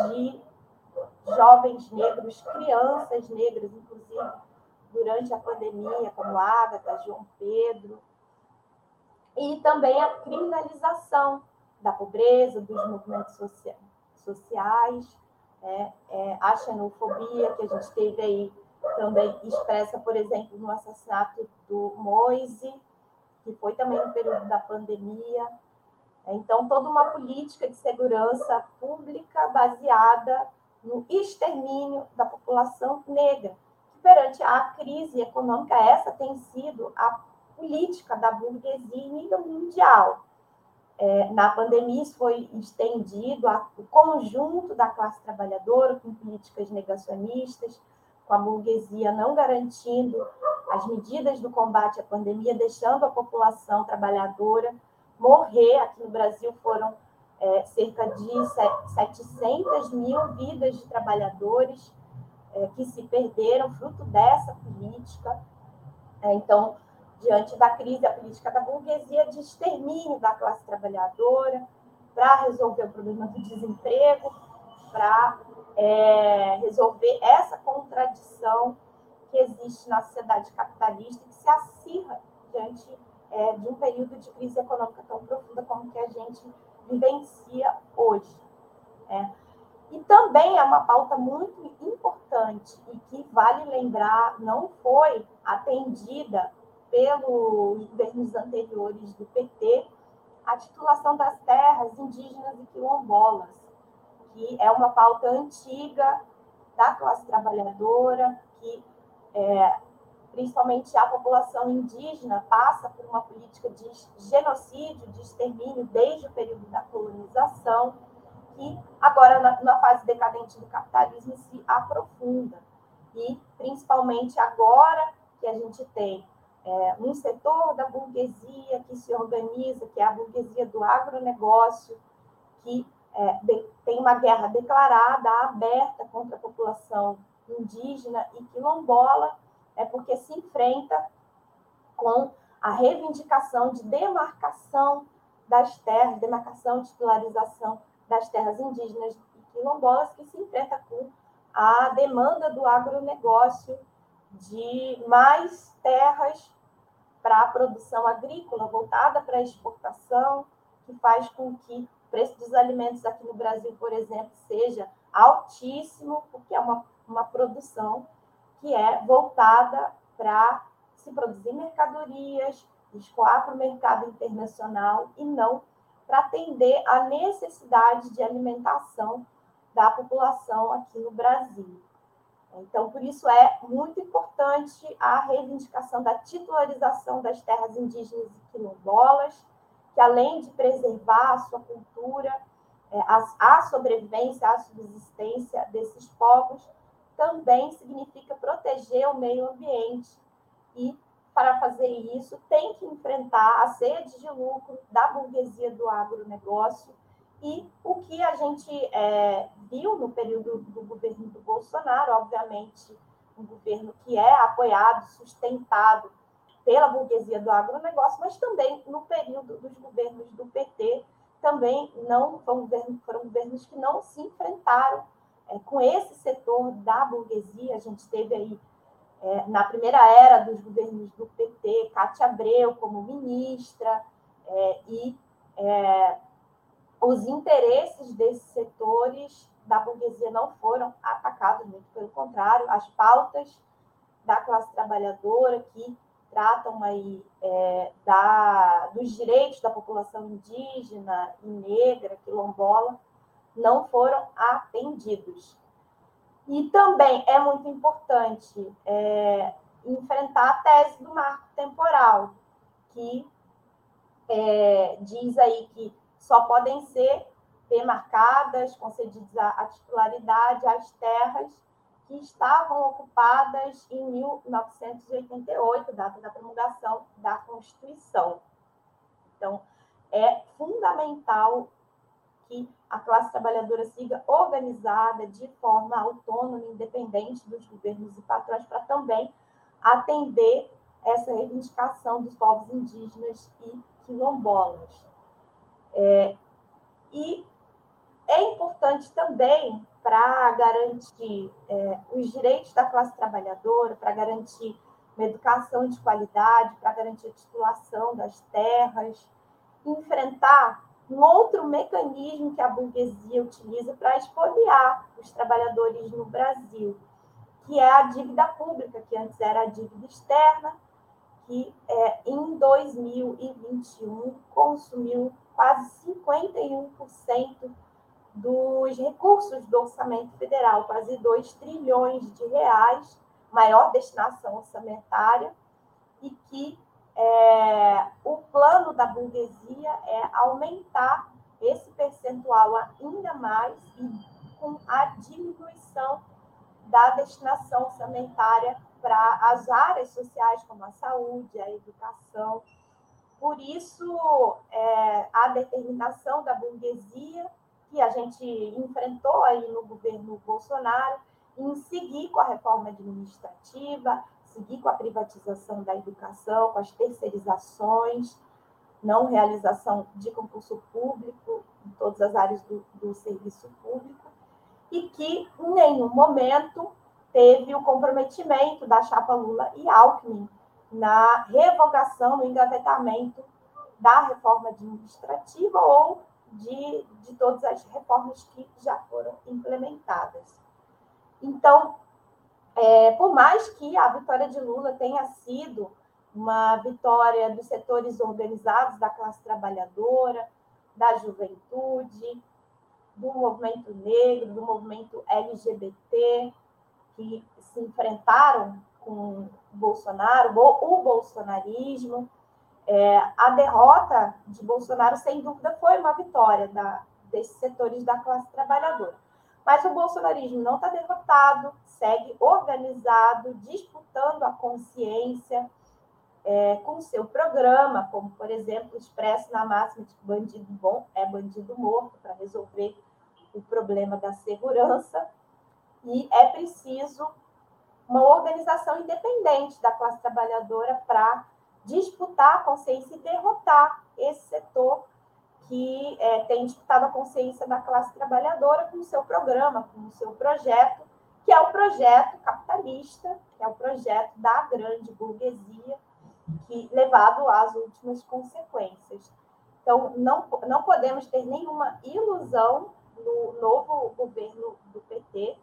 de 0.09 0.41
jovens 1.25 1.91
negros, 1.91 2.41
crianças 2.41 3.29
negras, 3.29 3.71
inclusive 3.73 4.31
durante 4.91 5.33
a 5.33 5.37
pandemia, 5.37 6.11
como 6.15 6.37
Ágata, 6.37 7.01
João 7.05 7.25
Pedro. 7.39 7.99
E 9.37 9.59
também 9.61 10.01
a 10.01 10.15
criminalização 10.19 11.41
da 11.81 11.91
pobreza, 11.91 12.61
dos 12.61 12.87
movimentos 12.87 13.35
sociais, 14.15 15.17
é, 15.63 15.91
é, 16.09 16.37
a 16.41 16.57
xenofobia 16.57 17.53
que 17.53 17.63
a 17.63 17.67
gente 17.67 17.91
teve 17.91 18.21
aí 18.21 18.53
também 18.95 19.39
expressa, 19.43 19.99
por 19.99 20.15
exemplo, 20.15 20.57
no 20.57 20.71
assassinato 20.71 21.47
do 21.69 21.93
Moise, 21.97 22.73
que 23.43 23.53
foi 23.53 23.73
também 23.75 24.05
no 24.05 24.13
período 24.13 24.47
da 24.47 24.59
pandemia. 24.59 25.47
Então, 26.27 26.67
toda 26.67 26.89
uma 26.89 27.05
política 27.05 27.67
de 27.67 27.75
segurança 27.75 28.63
pública 28.79 29.47
baseada 29.49 30.47
no 30.83 31.05
extermínio 31.09 32.05
da 32.15 32.25
população 32.25 33.03
negra. 33.07 33.55
Perante 34.01 34.41
a 34.41 34.61
crise 34.79 35.21
econômica, 35.21 35.75
essa 35.75 36.11
tem 36.11 36.37
sido 36.37 36.91
a 36.95 37.19
política 37.55 38.15
da 38.15 38.31
burguesia 38.31 38.97
em 38.97 39.09
nível 39.09 39.39
mundial. 39.39 40.25
É, 40.97 41.29
na 41.31 41.49
pandemia, 41.49 42.03
isso 42.03 42.15
foi 42.15 42.49
estendido 42.53 43.47
ao 43.47 43.71
conjunto 43.89 44.75
da 44.75 44.87
classe 44.87 45.21
trabalhadora, 45.21 45.95
com 45.95 46.13
políticas 46.13 46.69
negacionistas, 46.69 47.81
com 48.27 48.33
a 48.33 48.37
burguesia 48.37 49.11
não 49.11 49.35
garantindo 49.35 50.25
as 50.71 50.85
medidas 50.87 51.39
do 51.39 51.49
combate 51.49 51.99
à 51.99 52.03
pandemia, 52.03 52.53
deixando 52.55 53.05
a 53.05 53.09
população 53.09 53.83
trabalhadora 53.83 54.73
morrer. 55.21 55.77
Aqui 55.77 56.03
no 56.03 56.09
Brasil 56.09 56.51
foram 56.63 56.95
é, 57.39 57.63
cerca 57.63 58.09
de 58.09 58.47
700 58.95 59.93
mil 59.93 60.33
vidas 60.33 60.77
de 60.77 60.85
trabalhadores 60.87 61.93
é, 62.53 62.67
que 62.75 62.83
se 62.85 63.03
perderam 63.03 63.71
fruto 63.71 64.03
dessa 64.05 64.53
política. 64.55 65.39
É, 66.21 66.33
então, 66.33 66.75
diante 67.21 67.55
da 67.55 67.69
crise, 67.69 68.05
a 68.05 68.13
política 68.13 68.51
da 68.51 68.61
burguesia 68.61 69.27
de 69.27 69.39
extermínio 69.39 70.19
da 70.19 70.33
classe 70.33 70.65
trabalhadora 70.65 71.67
para 72.13 72.35
resolver 72.43 72.83
o 72.83 72.91
problema 72.91 73.27
do 73.27 73.41
desemprego, 73.41 74.33
para 74.91 75.39
é, 75.77 76.57
resolver 76.57 77.19
essa 77.21 77.57
contradição 77.59 78.75
que 79.29 79.37
existe 79.37 79.87
na 79.87 80.01
sociedade 80.01 80.51
capitalista, 80.51 81.23
que 81.23 81.33
se 81.33 81.49
acirra 81.49 82.19
diante 82.51 82.85
é, 83.31 83.53
de 83.53 83.67
um 83.67 83.75
período 83.75 84.15
de 84.17 84.29
crise 84.31 84.59
econômica 84.59 85.03
tão 85.07 85.25
profunda 85.25 85.63
como 85.63 85.91
que 85.91 85.99
a 85.99 86.07
gente 86.07 86.41
vivencia 86.89 87.75
hoje. 87.95 88.39
É. 89.09 89.29
E 89.91 89.99
também 90.03 90.57
é 90.57 90.63
uma 90.63 90.81
pauta 90.81 91.17
muito 91.17 91.61
importante 91.81 92.77
e 92.93 92.97
que, 93.09 93.27
vale 93.31 93.65
lembrar, 93.65 94.39
não 94.39 94.69
foi 94.81 95.25
atendida 95.43 96.51
pelos 96.89 97.85
governos 97.85 98.35
anteriores 98.35 99.13
do 99.15 99.25
PT, 99.25 99.87
a 100.45 100.57
titulação 100.57 101.15
das 101.15 101.37
terras 101.41 101.97
indígenas 101.97 102.59
e 102.59 102.65
quilombolas, 102.67 103.49
que 104.33 104.57
é 104.59 104.71
uma 104.71 104.89
pauta 104.89 105.29
antiga 105.29 106.21
da 106.75 106.95
classe 106.95 107.25
trabalhadora, 107.25 108.39
que 108.59 108.83
é, 109.33 109.79
principalmente 110.31 110.95
a 110.97 111.05
população 111.07 111.69
indígena 111.69 112.45
passa 112.49 112.89
por 112.89 113.05
uma 113.05 113.21
política 113.21 113.69
de 113.69 113.89
genocídio, 114.17 115.07
de 115.07 115.21
extermínio 115.21 115.85
desde 115.85 116.27
o 116.27 116.31
período 116.31 116.65
da 116.67 116.81
colonização, 116.81 117.93
que 118.55 118.79
agora 118.99 119.39
na, 119.39 119.61
na 119.61 119.79
fase 119.79 120.05
decadente 120.05 120.59
do 120.59 120.65
capitalismo 120.67 121.35
se 121.37 121.63
aprofunda. 121.67 122.57
E 123.13 123.39
principalmente 123.57 124.39
agora 124.39 125.13
que 125.39 125.47
a 125.47 125.53
gente 125.53 125.83
tem 125.85 126.25
é, 126.63 126.95
um 126.99 127.13
setor 127.13 127.73
da 127.75 127.87
burguesia 127.87 128.83
que 128.87 128.95
se 128.95 129.13
organiza, 129.13 129.87
que 129.87 129.99
é 129.99 130.03
a 130.03 130.11
burguesia 130.11 130.65
do 130.65 130.83
agronegócio, 130.83 131.97
que 132.63 132.85
é, 133.13 133.33
de, 133.43 133.65
tem 133.83 133.99
uma 133.99 134.15
guerra 134.15 134.47
declarada, 134.47 135.29
aberta 135.43 136.05
contra 136.05 136.37
a 136.37 136.39
população 136.39 137.17
indígena 137.49 138.25
e 138.39 138.43
quilombola, 138.45 139.37
é 139.75 139.85
porque 139.85 140.15
se 140.17 140.37
enfrenta 140.37 141.07
com 141.95 142.31
a 142.61 142.71
reivindicação 142.71 143.71
de 143.71 143.83
demarcação 143.83 145.05
das 145.47 145.77
terras, 145.79 146.19
demarcação, 146.19 146.83
titularização 146.83 147.81
das 148.07 148.29
terras 148.29 148.59
indígenas 148.59 149.15
e 149.35 149.41
quilombolas, 149.51 150.13
que 150.13 150.23
se 150.25 150.37
enfrenta 150.39 150.81
com 150.89 151.09
a 151.53 151.89
demanda 151.89 152.49
do 152.51 152.65
agronegócio 152.65 153.77
de 154.31 155.03
mais 155.07 155.75
terras 155.83 156.51
para 157.21 157.41
a 157.41 157.47
produção 157.47 158.07
agrícola 158.07 158.67
voltada 158.67 159.21
para 159.21 159.37
a 159.37 159.41
exportação, 159.41 160.45
que 160.85 160.93
faz 160.95 161.29
com 161.29 161.55
que 161.57 161.77
o 162.07 162.09
preço 162.09 162.37
dos 162.37 162.53
alimentos 162.53 163.05
aqui 163.05 163.25
no 163.25 163.33
Brasil, 163.33 163.75
por 163.79 163.93
exemplo, 163.93 164.31
seja 164.47 164.87
altíssimo, 165.13 166.23
porque 166.31 166.55
é 166.55 166.59
uma, 166.59 166.85
uma 167.07 167.23
produção 167.23 168.07
que 168.61 168.73
é 168.73 169.01
voltada 169.05 169.91
para 170.17 170.63
se 170.95 171.11
produzir 171.11 171.51
mercadorias, 171.51 172.65
escoar 172.93 173.43
para 173.43 173.55
o 173.55 173.57
mercado 173.57 174.07
internacional 174.07 175.09
e 175.17 175.25
não 175.25 175.63
para 176.07 176.19
atender 176.19 176.81
a 176.87 177.05
necessidade 177.05 178.11
de 178.11 178.21
alimentação 178.21 179.25
da 179.73 179.89
população 179.91 180.73
aqui 180.73 180.99
no 180.99 181.11
Brasil. 181.11 181.81
Então, 182.55 182.91
por 182.91 183.01
isso 183.01 183.29
é 183.29 183.59
muito 183.63 183.99
importante 183.99 184.85
a 184.99 185.21
reivindicação 185.21 186.03
da 186.03 186.15
titularização 186.15 187.21
das 187.21 187.41
terras 187.41 187.77
indígenas 187.77 188.27
e 188.27 188.51
quilombolas, 188.51 189.45
que 189.93 190.01
além 190.01 190.41
de 190.41 190.49
preservar 190.51 191.33
a 191.33 191.39
sua 191.39 191.61
cultura, 191.61 192.33
é, 192.91 192.99
a, 193.39 193.61
sobrevivência, 193.63 194.49
a 194.49 194.59
subsistência 194.59 195.65
desses 195.71 196.07
povos, 196.09 196.69
também 197.15 197.71
significa 197.73 198.35
proteger 198.35 199.07
o 199.09 199.17
meio 199.17 199.49
ambiente. 199.49 200.17
E, 200.75 200.97
para 201.33 201.59
fazer 201.59 201.87
isso, 202.15 202.39
tem 202.49 202.73
que 202.75 202.85
enfrentar 202.85 203.63
a 203.63 203.69
sede 203.69 204.19
de 204.19 204.29
lucro 204.29 204.77
da 204.91 205.07
burguesia 205.07 205.71
do 205.71 205.89
agronegócio, 205.89 206.93
e 207.41 207.67
o 207.83 207.95
que 207.95 208.21
a 208.21 208.35
gente 208.35 208.69
é, 208.93 209.49
viu 209.69 209.97
no 209.97 210.09
período 210.09 210.59
do 210.59 210.83
governo 210.83 211.25
do 211.27 211.39
Bolsonaro, 211.39 212.13
obviamente, 212.13 212.95
um 213.35 213.43
governo 213.43 213.95
que 214.03 214.15
é 214.15 214.33
apoiado, 214.43 215.09
sustentado 215.09 216.11
pela 216.63 216.89
burguesia 216.89 217.39
do 217.39 217.49
agronegócio, 217.49 218.19
mas 218.19 218.37
também 218.37 218.83
no 218.85 219.01
período 219.01 219.57
dos 219.57 219.73
governos 219.73 220.29
do 220.33 220.45
PT, 220.45 221.03
também 221.41 221.91
não 222.07 222.37
foram 222.39 222.61
governos, 222.61 223.03
foram 223.03 223.21
governos 223.21 223.65
que 223.65 223.75
não 223.75 224.03
se 224.03 224.21
enfrentaram 224.21 225.03
é, 225.51 225.59
com 225.59 225.81
esse 225.81 226.15
setor 226.15 226.71
da 226.71 227.05
burguesia. 227.05 227.75
A 227.75 227.79
gente 227.79 228.07
teve 228.09 228.33
aí, 228.33 228.59
é, 229.21 229.47
na 229.47 229.63
primeira 229.63 229.97
era 229.97 230.39
dos 230.39 230.59
governos 230.61 231.11
do 231.11 231.27
PT, 231.37 231.91
Cátia 231.93 232.25
Abreu 232.25 232.75
como 232.75 233.03
ministra, 233.03 234.03
é, 234.47 234.81
e 234.87 235.17
é, 235.57 236.17
os 236.99 237.27
interesses 237.27 238.13
desses 238.13 238.43
setores 238.43 239.49
da 239.65 239.79
burguesia 239.79 240.31
não 240.31 240.51
foram 240.53 240.93
atacados, 241.03 241.65
muito 241.67 241.85
pelo 241.93 242.09
contrário, 242.09 242.69
as 242.69 242.87
pautas 242.89 243.59
da 244.25 244.37
classe 244.37 244.71
trabalhadora 244.73 245.65
que 245.73 245.97
tratam 246.29 246.81
aí 246.83 247.23
é, 247.41 247.91
da, 248.05 248.87
dos 248.93 249.11
direitos 249.11 249.59
da 249.59 249.69
população 249.69 250.25
indígena 250.29 251.33
e 251.43 251.47
negra, 251.47 252.17
quilombola, 252.23 252.99
não 253.55 253.87
foram 253.87 254.27
atendidos. 254.35 255.57
E 256.47 256.69
também 256.69 257.23
é 257.27 257.39
muito 257.39 257.67
importante 257.67 258.75
é, 258.85 259.53
enfrentar 259.85 260.49
a 260.49 260.53
tese 260.55 261.03
do 261.03 261.13
marco 261.13 261.47
temporal, 261.55 262.33
que 262.89 263.27
é, 264.27 264.97
diz 265.01 265.37
aí 265.37 265.69
que 265.73 265.93
só 266.17 266.41
podem 266.41 266.81
ser 266.87 267.27
demarcadas, 267.69 268.75
concedidas 268.75 269.37
a, 269.37 269.65
titularidade 269.65 270.67
às 270.67 270.91
terras 270.91 271.49
que 272.07 272.15
estavam 272.17 272.89
ocupadas 272.89 273.89
em 273.89 274.03
1988, 274.11 275.93
data 275.93 276.19
da 276.19 276.29
promulgação 276.29 277.05
da 277.17 277.35
Constituição. 277.35 278.41
Então, 279.37 279.61
é 280.11 280.41
fundamental 280.57 281.69
que 282.51 282.69
a 282.89 282.99
classe 282.99 283.31
trabalhadora 283.31 283.85
siga 283.85 284.21
organizada 284.27 285.25
de 285.27 285.47
forma 285.61 285.97
autônoma, 285.97 286.59
independente 286.65 287.47
dos 287.49 287.65
governos 287.67 288.17
e 288.17 288.21
patrões, 288.23 288.65
para 288.65 288.81
também 288.81 289.33
atender 289.81 290.69
essa 291.05 291.33
reivindicação 291.33 292.21
dos 292.21 292.35
povos 292.35 292.69
indígenas 292.73 293.49
e 293.61 293.81
quilombolas. 294.05 295.05
É, 295.93 296.35
e 297.13 297.45
é 298.27 298.43
importante 298.51 299.09
também 299.13 299.85
para 300.03 300.51
garantir 300.51 301.51
é, 301.69 301.99
os 302.11 302.31
direitos 302.31 302.73
da 302.73 302.83
classe 302.85 303.15
trabalhadora, 303.15 303.95
para 303.95 304.11
garantir 304.11 304.77
uma 305.15 305.25
educação 305.25 305.87
de 305.87 305.99
qualidade, 306.01 306.75
para 306.81 306.91
garantir 306.91 307.27
a 307.27 307.31
titulação 307.31 308.15
das 308.15 308.41
terras, 308.51 309.25
enfrentar 309.85 310.90
um 311.11 311.21
outro 311.21 311.65
mecanismo 311.65 312.55
que 312.55 312.61
a 312.61 312.69
burguesia 312.69 313.43
utiliza 313.43 313.93
para 313.93 314.17
expoliar 314.17 315.09
os 315.19 315.29
trabalhadores 315.31 316.09
no 316.09 316.23
Brasil, 316.23 316.97
que 317.65 317.77
é 317.77 317.91
a 317.91 318.03
dívida 318.03 318.45
pública, 318.47 319.01
que 319.01 319.17
antes 319.17 319.39
era 319.41 319.63
a 319.63 319.65
dívida 319.65 320.05
externa, 320.05 320.73
que 321.45 321.73
é, 321.87 322.19
em 322.25 322.57
2021 322.57 324.35
consumiu 324.51 325.33
quase 325.53 326.07
51% 326.07 327.71
dos 328.33 328.97
recursos 328.97 329.61
do 329.65 329.81
orçamento 329.81 330.31
federal, 330.37 330.85
quase 330.85 331.17
2 331.17 331.53
trilhões 331.55 332.33
de 332.33 332.45
reais, 332.47 333.19
maior 333.51 333.91
destinação 333.91 334.55
orçamentária, 334.55 335.53
e 336.21 336.29
que 336.29 336.79
é, 337.15 338.07
o 338.23 338.37
plano 338.51 338.93
da 338.93 339.05
burguesia 339.05 339.89
é 340.07 340.29
aumentar 340.33 341.31
esse 341.61 341.89
percentual 341.91 342.75
ainda 342.75 343.33
mais 343.35 343.75
e 343.97 344.57
com 344.59 344.79
a 344.87 345.05
diminuição 345.17 346.21
da 346.87 347.11
destinação 347.11 347.83
orçamentária 347.83 348.77
para 349.01 349.39
as 349.51 349.67
áreas 349.69 350.09
sociais, 350.09 350.63
como 350.67 350.83
a 350.85 350.91
saúde, 350.91 351.59
a 351.59 351.69
educação. 351.71 352.61
Por 353.39 353.59
isso, 353.59 354.57
é, 354.71 355.29
a 355.33 355.47
determinação 355.49 356.43
da 356.43 356.53
burguesia, 356.53 357.47
que 357.89 357.99
a 357.99 358.09
gente 358.09 358.45
enfrentou 358.45 359.43
aí 359.43 359.69
no 359.71 359.85
governo 359.85 360.41
Bolsonaro, 360.45 361.19
em 361.57 361.75
seguir 361.75 362.29
com 362.29 362.39
a 362.39 362.45
reforma 362.45 362.89
administrativa, 362.89 364.23
seguir 364.53 364.81
com 364.81 364.89
a 364.89 364.93
privatização 364.93 365.83
da 365.83 365.95
educação, 365.95 366.71
com 366.71 366.79
as 366.79 366.91
terceirizações, 366.91 368.37
não 369.03 369.27
realização 369.27 370.05
de 370.15 370.29
concurso 370.31 370.81
público 370.93 371.63
em 371.85 371.89
todas 371.91 372.21
as 372.21 372.35
áreas 372.35 372.61
do, 372.63 372.85
do 372.95 373.13
serviço 373.13 373.69
público, 373.81 374.29
e 374.91 375.09
que 375.09 375.49
em 375.59 375.73
nenhum 375.73 376.09
momento 376.09 376.91
teve 377.31 377.73
o 377.73 377.81
comprometimento 377.81 378.85
da 378.85 379.01
chapa 379.03 379.33
Lula 379.33 379.71
e 379.75 379.89
Alckmin 379.89 380.47
na 380.91 381.43
revogação, 381.43 382.37
no 382.37 382.45
engavetamento 382.45 383.43
da 383.99 384.21
reforma 384.21 384.69
administrativa 384.69 385.79
ou 385.79 386.21
de, 386.51 387.05
de 387.21 387.33
todas 387.35 387.63
as 387.63 387.83
reformas 387.85 388.43
que 388.53 388.67
já 388.79 388.97
foram 389.09 389.35
implementadas. 389.47 390.59
Então, 391.41 391.95
é, 392.75 393.11
por 393.13 393.33
mais 393.33 393.69
que 393.69 393.97
a 393.97 394.07
vitória 394.09 394.47
de 394.49 394.59
Lula 394.59 394.93
tenha 394.93 395.25
sido 395.25 395.91
uma 396.33 396.77
vitória 396.77 397.49
dos 397.49 397.65
setores 397.65 398.19
organizados 398.19 398.97
da 398.99 399.09
classe 399.09 399.41
trabalhadora, 399.41 400.47
da 400.95 401.17
juventude, 401.17 402.41
do 403.15 403.33
movimento 403.33 403.93
negro, 403.93 404.53
do 404.53 404.61
movimento 404.61 405.23
LGBT, 405.27 406.53
que 407.15 407.43
se 407.59 407.79
enfrentaram 407.81 408.81
com 409.01 409.49
Bolsonaro, 409.73 410.57
o 410.57 411.03
bolsonarismo. 411.03 412.29
É, 412.87 413.17
a 413.37 413.51
derrota 413.51 414.33
de 414.47 414.63
Bolsonaro, 414.63 415.17
sem 415.17 415.41
dúvida, 415.41 415.77
foi 415.79 415.97
uma 415.99 416.13
vitória 416.13 416.67
da, 416.69 417.03
desses 417.25 417.55
setores 417.57 418.03
da 418.03 418.17
classe 418.19 418.49
trabalhadora. 418.51 419.15
Mas 419.65 419.85
o 419.85 419.89
bolsonarismo 419.89 420.59
não 420.59 420.75
está 420.75 420.89
derrotado, 420.89 421.73
segue 421.85 422.35
organizado, 422.39 423.53
disputando 423.55 424.43
a 424.43 424.51
consciência 424.51 425.69
é, 426.43 426.77
com 426.77 426.99
seu 427.01 427.25
programa, 427.25 428.09
como, 428.11 428.31
por 428.31 428.49
exemplo, 428.49 428.97
expresso 428.97 429.51
na 429.51 429.65
máxima 429.65 430.05
de 430.05 430.15
bandido 430.23 430.65
bom 430.69 431.05
é 431.13 431.25
bandido 431.25 431.77
morto, 431.77 432.17
para 432.19 432.33
resolver 432.33 432.97
o 433.53 433.61
problema 433.61 434.17
da 434.17 434.33
segurança. 434.33 435.27
E 436.03 436.27
é 436.31 436.47
preciso 436.47 437.29
uma 438.07 438.23
organização 438.23 439.01
independente 439.01 439.79
da 439.81 439.91
classe 439.91 440.19
trabalhadora 440.19 440.95
para 441.05 441.45
disputar 441.85 442.55
a 442.55 442.59
consciência 442.59 443.15
e 443.15 443.19
derrotar 443.19 444.03
esse 444.17 444.47
setor 444.47 445.05
que 445.71 446.17
é, 446.19 446.43
tem 446.43 446.65
disputado 446.65 447.05
a 447.05 447.09
consciência 447.11 447.65
da 447.65 447.79
classe 447.79 448.13
trabalhadora 448.13 448.89
com 448.91 448.97
o 448.97 449.05
seu 449.05 449.23
programa, 449.23 449.87
com 449.95 450.01
o 450.01 450.11
seu 450.11 450.31
projeto, 450.33 451.01
que 451.45 451.53
é 451.53 451.57
o 451.61 451.71
projeto 451.71 452.37
capitalista, 452.39 453.39
que 453.55 453.63
é 453.63 453.67
o 453.69 453.73
projeto 453.73 454.33
da 454.35 454.63
grande 454.63 455.13
burguesia, 455.13 455.97
que 456.67 456.89
levado 456.91 457.47
às 457.47 457.73
últimas 457.73 458.21
consequências. 458.23 459.31
Então, 459.81 460.11
não, 460.17 460.43
não 460.67 460.83
podemos 460.83 461.25
ter 461.27 461.45
nenhuma 461.45 461.97
ilusão 462.03 462.89
no 463.15 463.53
novo 463.61 464.13
governo 464.17 464.75
do 464.87 464.99
PT, 464.99 465.57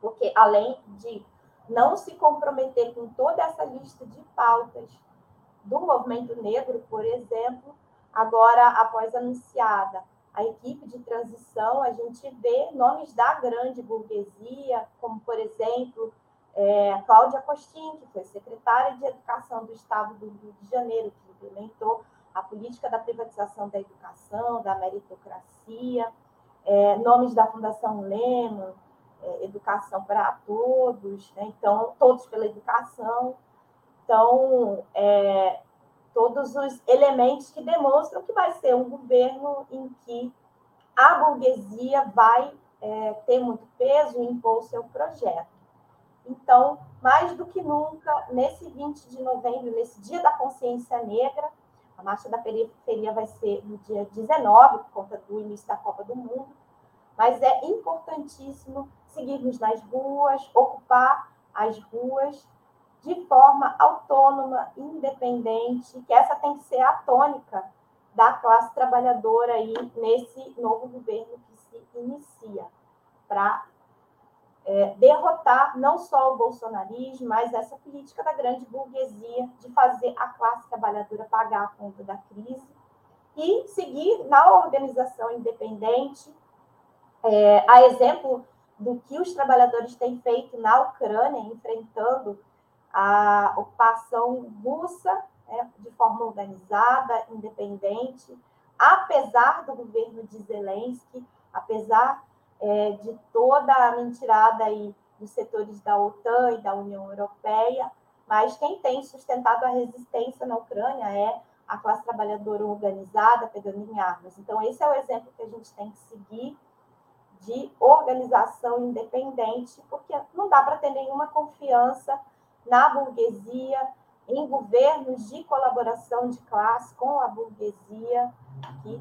porque 0.00 0.32
além 0.34 0.80
de 0.98 1.24
não 1.68 1.96
se 1.96 2.16
comprometer 2.16 2.92
com 2.92 3.06
toda 3.10 3.40
essa 3.44 3.64
lista 3.64 4.04
de 4.04 4.20
pautas 4.34 4.90
do 5.62 5.78
movimento 5.78 6.34
negro, 6.42 6.84
por 6.90 7.04
exemplo, 7.04 7.76
agora, 8.18 8.68
após 8.80 9.14
anunciada 9.14 10.02
a 10.34 10.42
equipe 10.42 10.86
de 10.88 10.98
transição, 10.98 11.82
a 11.82 11.92
gente 11.92 12.28
vê 12.30 12.70
nomes 12.72 13.12
da 13.12 13.34
grande 13.34 13.80
burguesia, 13.80 14.84
como, 15.00 15.20
por 15.20 15.38
exemplo, 15.38 16.12
é, 16.54 17.00
Cláudia 17.06 17.40
Costin, 17.42 17.96
que 17.98 18.06
foi 18.08 18.24
secretária 18.24 18.96
de 18.96 19.06
Educação 19.06 19.64
do 19.64 19.72
Estado 19.72 20.14
do 20.14 20.26
Rio 20.26 20.52
de 20.60 20.68
Janeiro, 20.68 21.12
que 21.12 21.46
implementou 21.46 22.04
a 22.34 22.42
política 22.42 22.90
da 22.90 22.98
privatização 22.98 23.68
da 23.68 23.78
educação, 23.78 24.62
da 24.62 24.74
meritocracia, 24.74 26.12
é, 26.64 26.96
nomes 26.96 27.34
da 27.34 27.46
Fundação 27.46 28.00
Lehman, 28.00 28.74
é, 29.22 29.44
Educação 29.44 30.02
para 30.02 30.38
Todos, 30.44 31.32
né? 31.34 31.44
então, 31.44 31.94
todos 32.00 32.26
pela 32.26 32.46
educação. 32.46 33.36
Então, 34.04 34.84
é, 34.92 35.60
todos 36.18 36.56
os 36.56 36.82
elementos 36.88 37.52
que 37.52 37.62
demonstram 37.62 38.24
que 38.24 38.32
vai 38.32 38.50
ser 38.54 38.74
um 38.74 38.90
governo 38.90 39.68
em 39.70 39.88
que 40.04 40.34
a 40.96 41.14
burguesia 41.14 42.10
vai 42.12 42.52
é, 42.82 43.12
ter 43.24 43.38
muito 43.38 43.64
peso 43.78 44.20
e 44.20 44.26
impor 44.26 44.58
o 44.58 44.62
seu 44.62 44.82
projeto. 44.82 45.46
Então, 46.26 46.80
mais 47.00 47.36
do 47.36 47.46
que 47.46 47.62
nunca, 47.62 48.26
nesse 48.32 48.68
20 48.68 49.08
de 49.08 49.22
novembro, 49.22 49.70
nesse 49.70 50.00
Dia 50.00 50.20
da 50.20 50.32
Consciência 50.32 51.00
Negra, 51.04 51.48
a 51.96 52.02
Marcha 52.02 52.28
da 52.28 52.38
Periferia 52.38 53.12
vai 53.12 53.28
ser 53.28 53.64
no 53.64 53.78
dia 53.78 54.04
19, 54.06 54.78
por 54.78 54.90
conta 54.90 55.22
do 55.28 55.38
início 55.38 55.68
da 55.68 55.76
Copa 55.76 56.02
do 56.02 56.16
Mundo, 56.16 56.48
mas 57.16 57.40
é 57.40 57.64
importantíssimo 57.64 58.88
seguirmos 59.06 59.60
nas 59.60 59.80
ruas, 59.84 60.50
ocupar 60.52 61.30
as 61.54 61.78
ruas 61.84 62.44
de 63.02 63.14
forma 63.26 63.74
autônoma, 63.78 64.70
independente, 64.76 66.00
que 66.02 66.12
essa 66.12 66.34
tem 66.36 66.56
que 66.58 66.64
ser 66.64 66.80
a 66.80 66.94
tônica 66.94 67.64
da 68.14 68.32
classe 68.32 68.74
trabalhadora 68.74 69.54
aí 69.54 69.74
nesse 69.96 70.60
novo 70.60 70.88
governo 70.88 71.38
que 71.48 71.56
se 71.56 71.86
inicia, 71.94 72.66
para 73.28 73.64
é, 74.64 74.94
derrotar 74.98 75.78
não 75.78 75.98
só 75.98 76.34
o 76.34 76.36
bolsonarismo, 76.36 77.28
mas 77.28 77.54
essa 77.54 77.76
política 77.76 78.22
da 78.22 78.32
grande 78.32 78.66
burguesia 78.66 79.48
de 79.60 79.70
fazer 79.72 80.12
a 80.18 80.28
classe 80.28 80.68
trabalhadora 80.68 81.24
pagar 81.30 81.64
a 81.64 81.68
conta 81.68 82.02
da 82.02 82.16
crise 82.16 82.68
e 83.36 83.68
seguir 83.68 84.24
na 84.24 84.52
organização 84.56 85.30
independente, 85.30 86.34
é, 87.22 87.64
a 87.70 87.82
exemplo 87.84 88.44
do 88.78 89.00
que 89.06 89.18
os 89.18 89.32
trabalhadores 89.32 89.94
têm 89.96 90.20
feito 90.20 90.58
na 90.58 90.80
Ucrânia, 90.82 91.40
enfrentando 91.40 92.38
a 93.00 93.54
ocupação 93.56 94.50
russa 94.60 95.22
é, 95.46 95.64
de 95.78 95.88
forma 95.92 96.24
organizada, 96.24 97.26
independente, 97.30 98.36
apesar 98.76 99.64
do 99.64 99.76
governo 99.76 100.24
de 100.24 100.36
Zelensky, 100.38 101.24
apesar 101.52 102.24
é, 102.60 102.90
de 103.00 103.16
toda 103.32 103.72
a 103.72 103.92
mentirada 103.94 104.64
aí 104.64 104.92
dos 105.20 105.30
setores 105.30 105.80
da 105.82 105.96
OTAN 105.96 106.54
e 106.54 106.58
da 106.58 106.74
União 106.74 107.08
Europeia, 107.08 107.88
mas 108.26 108.56
quem 108.56 108.80
tem 108.80 109.04
sustentado 109.04 109.62
a 109.62 109.68
resistência 109.68 110.44
na 110.44 110.56
Ucrânia 110.56 111.08
é 111.08 111.40
a 111.68 111.78
classe 111.78 112.02
trabalhadora 112.02 112.66
organizada 112.66 113.46
pegando 113.46 113.92
em 113.92 114.00
armas. 114.00 114.36
Então, 114.38 114.60
esse 114.60 114.82
é 114.82 114.88
o 114.88 114.94
exemplo 114.94 115.32
que 115.36 115.42
a 115.42 115.48
gente 115.48 115.72
tem 115.74 115.88
que 115.92 115.98
seguir 115.98 116.58
de 117.42 117.70
organização 117.78 118.88
independente, 118.88 119.80
porque 119.88 120.20
não 120.34 120.48
dá 120.48 120.64
para 120.64 120.78
ter 120.78 120.90
nenhuma 120.90 121.28
confiança 121.28 122.18
na 122.68 122.90
burguesia, 122.90 123.88
em 124.28 124.46
governos 124.46 125.28
de 125.28 125.42
colaboração 125.44 126.28
de 126.28 126.38
classe 126.42 126.94
com 126.94 127.20
a 127.20 127.28
burguesia, 127.28 128.32
que 128.82 129.00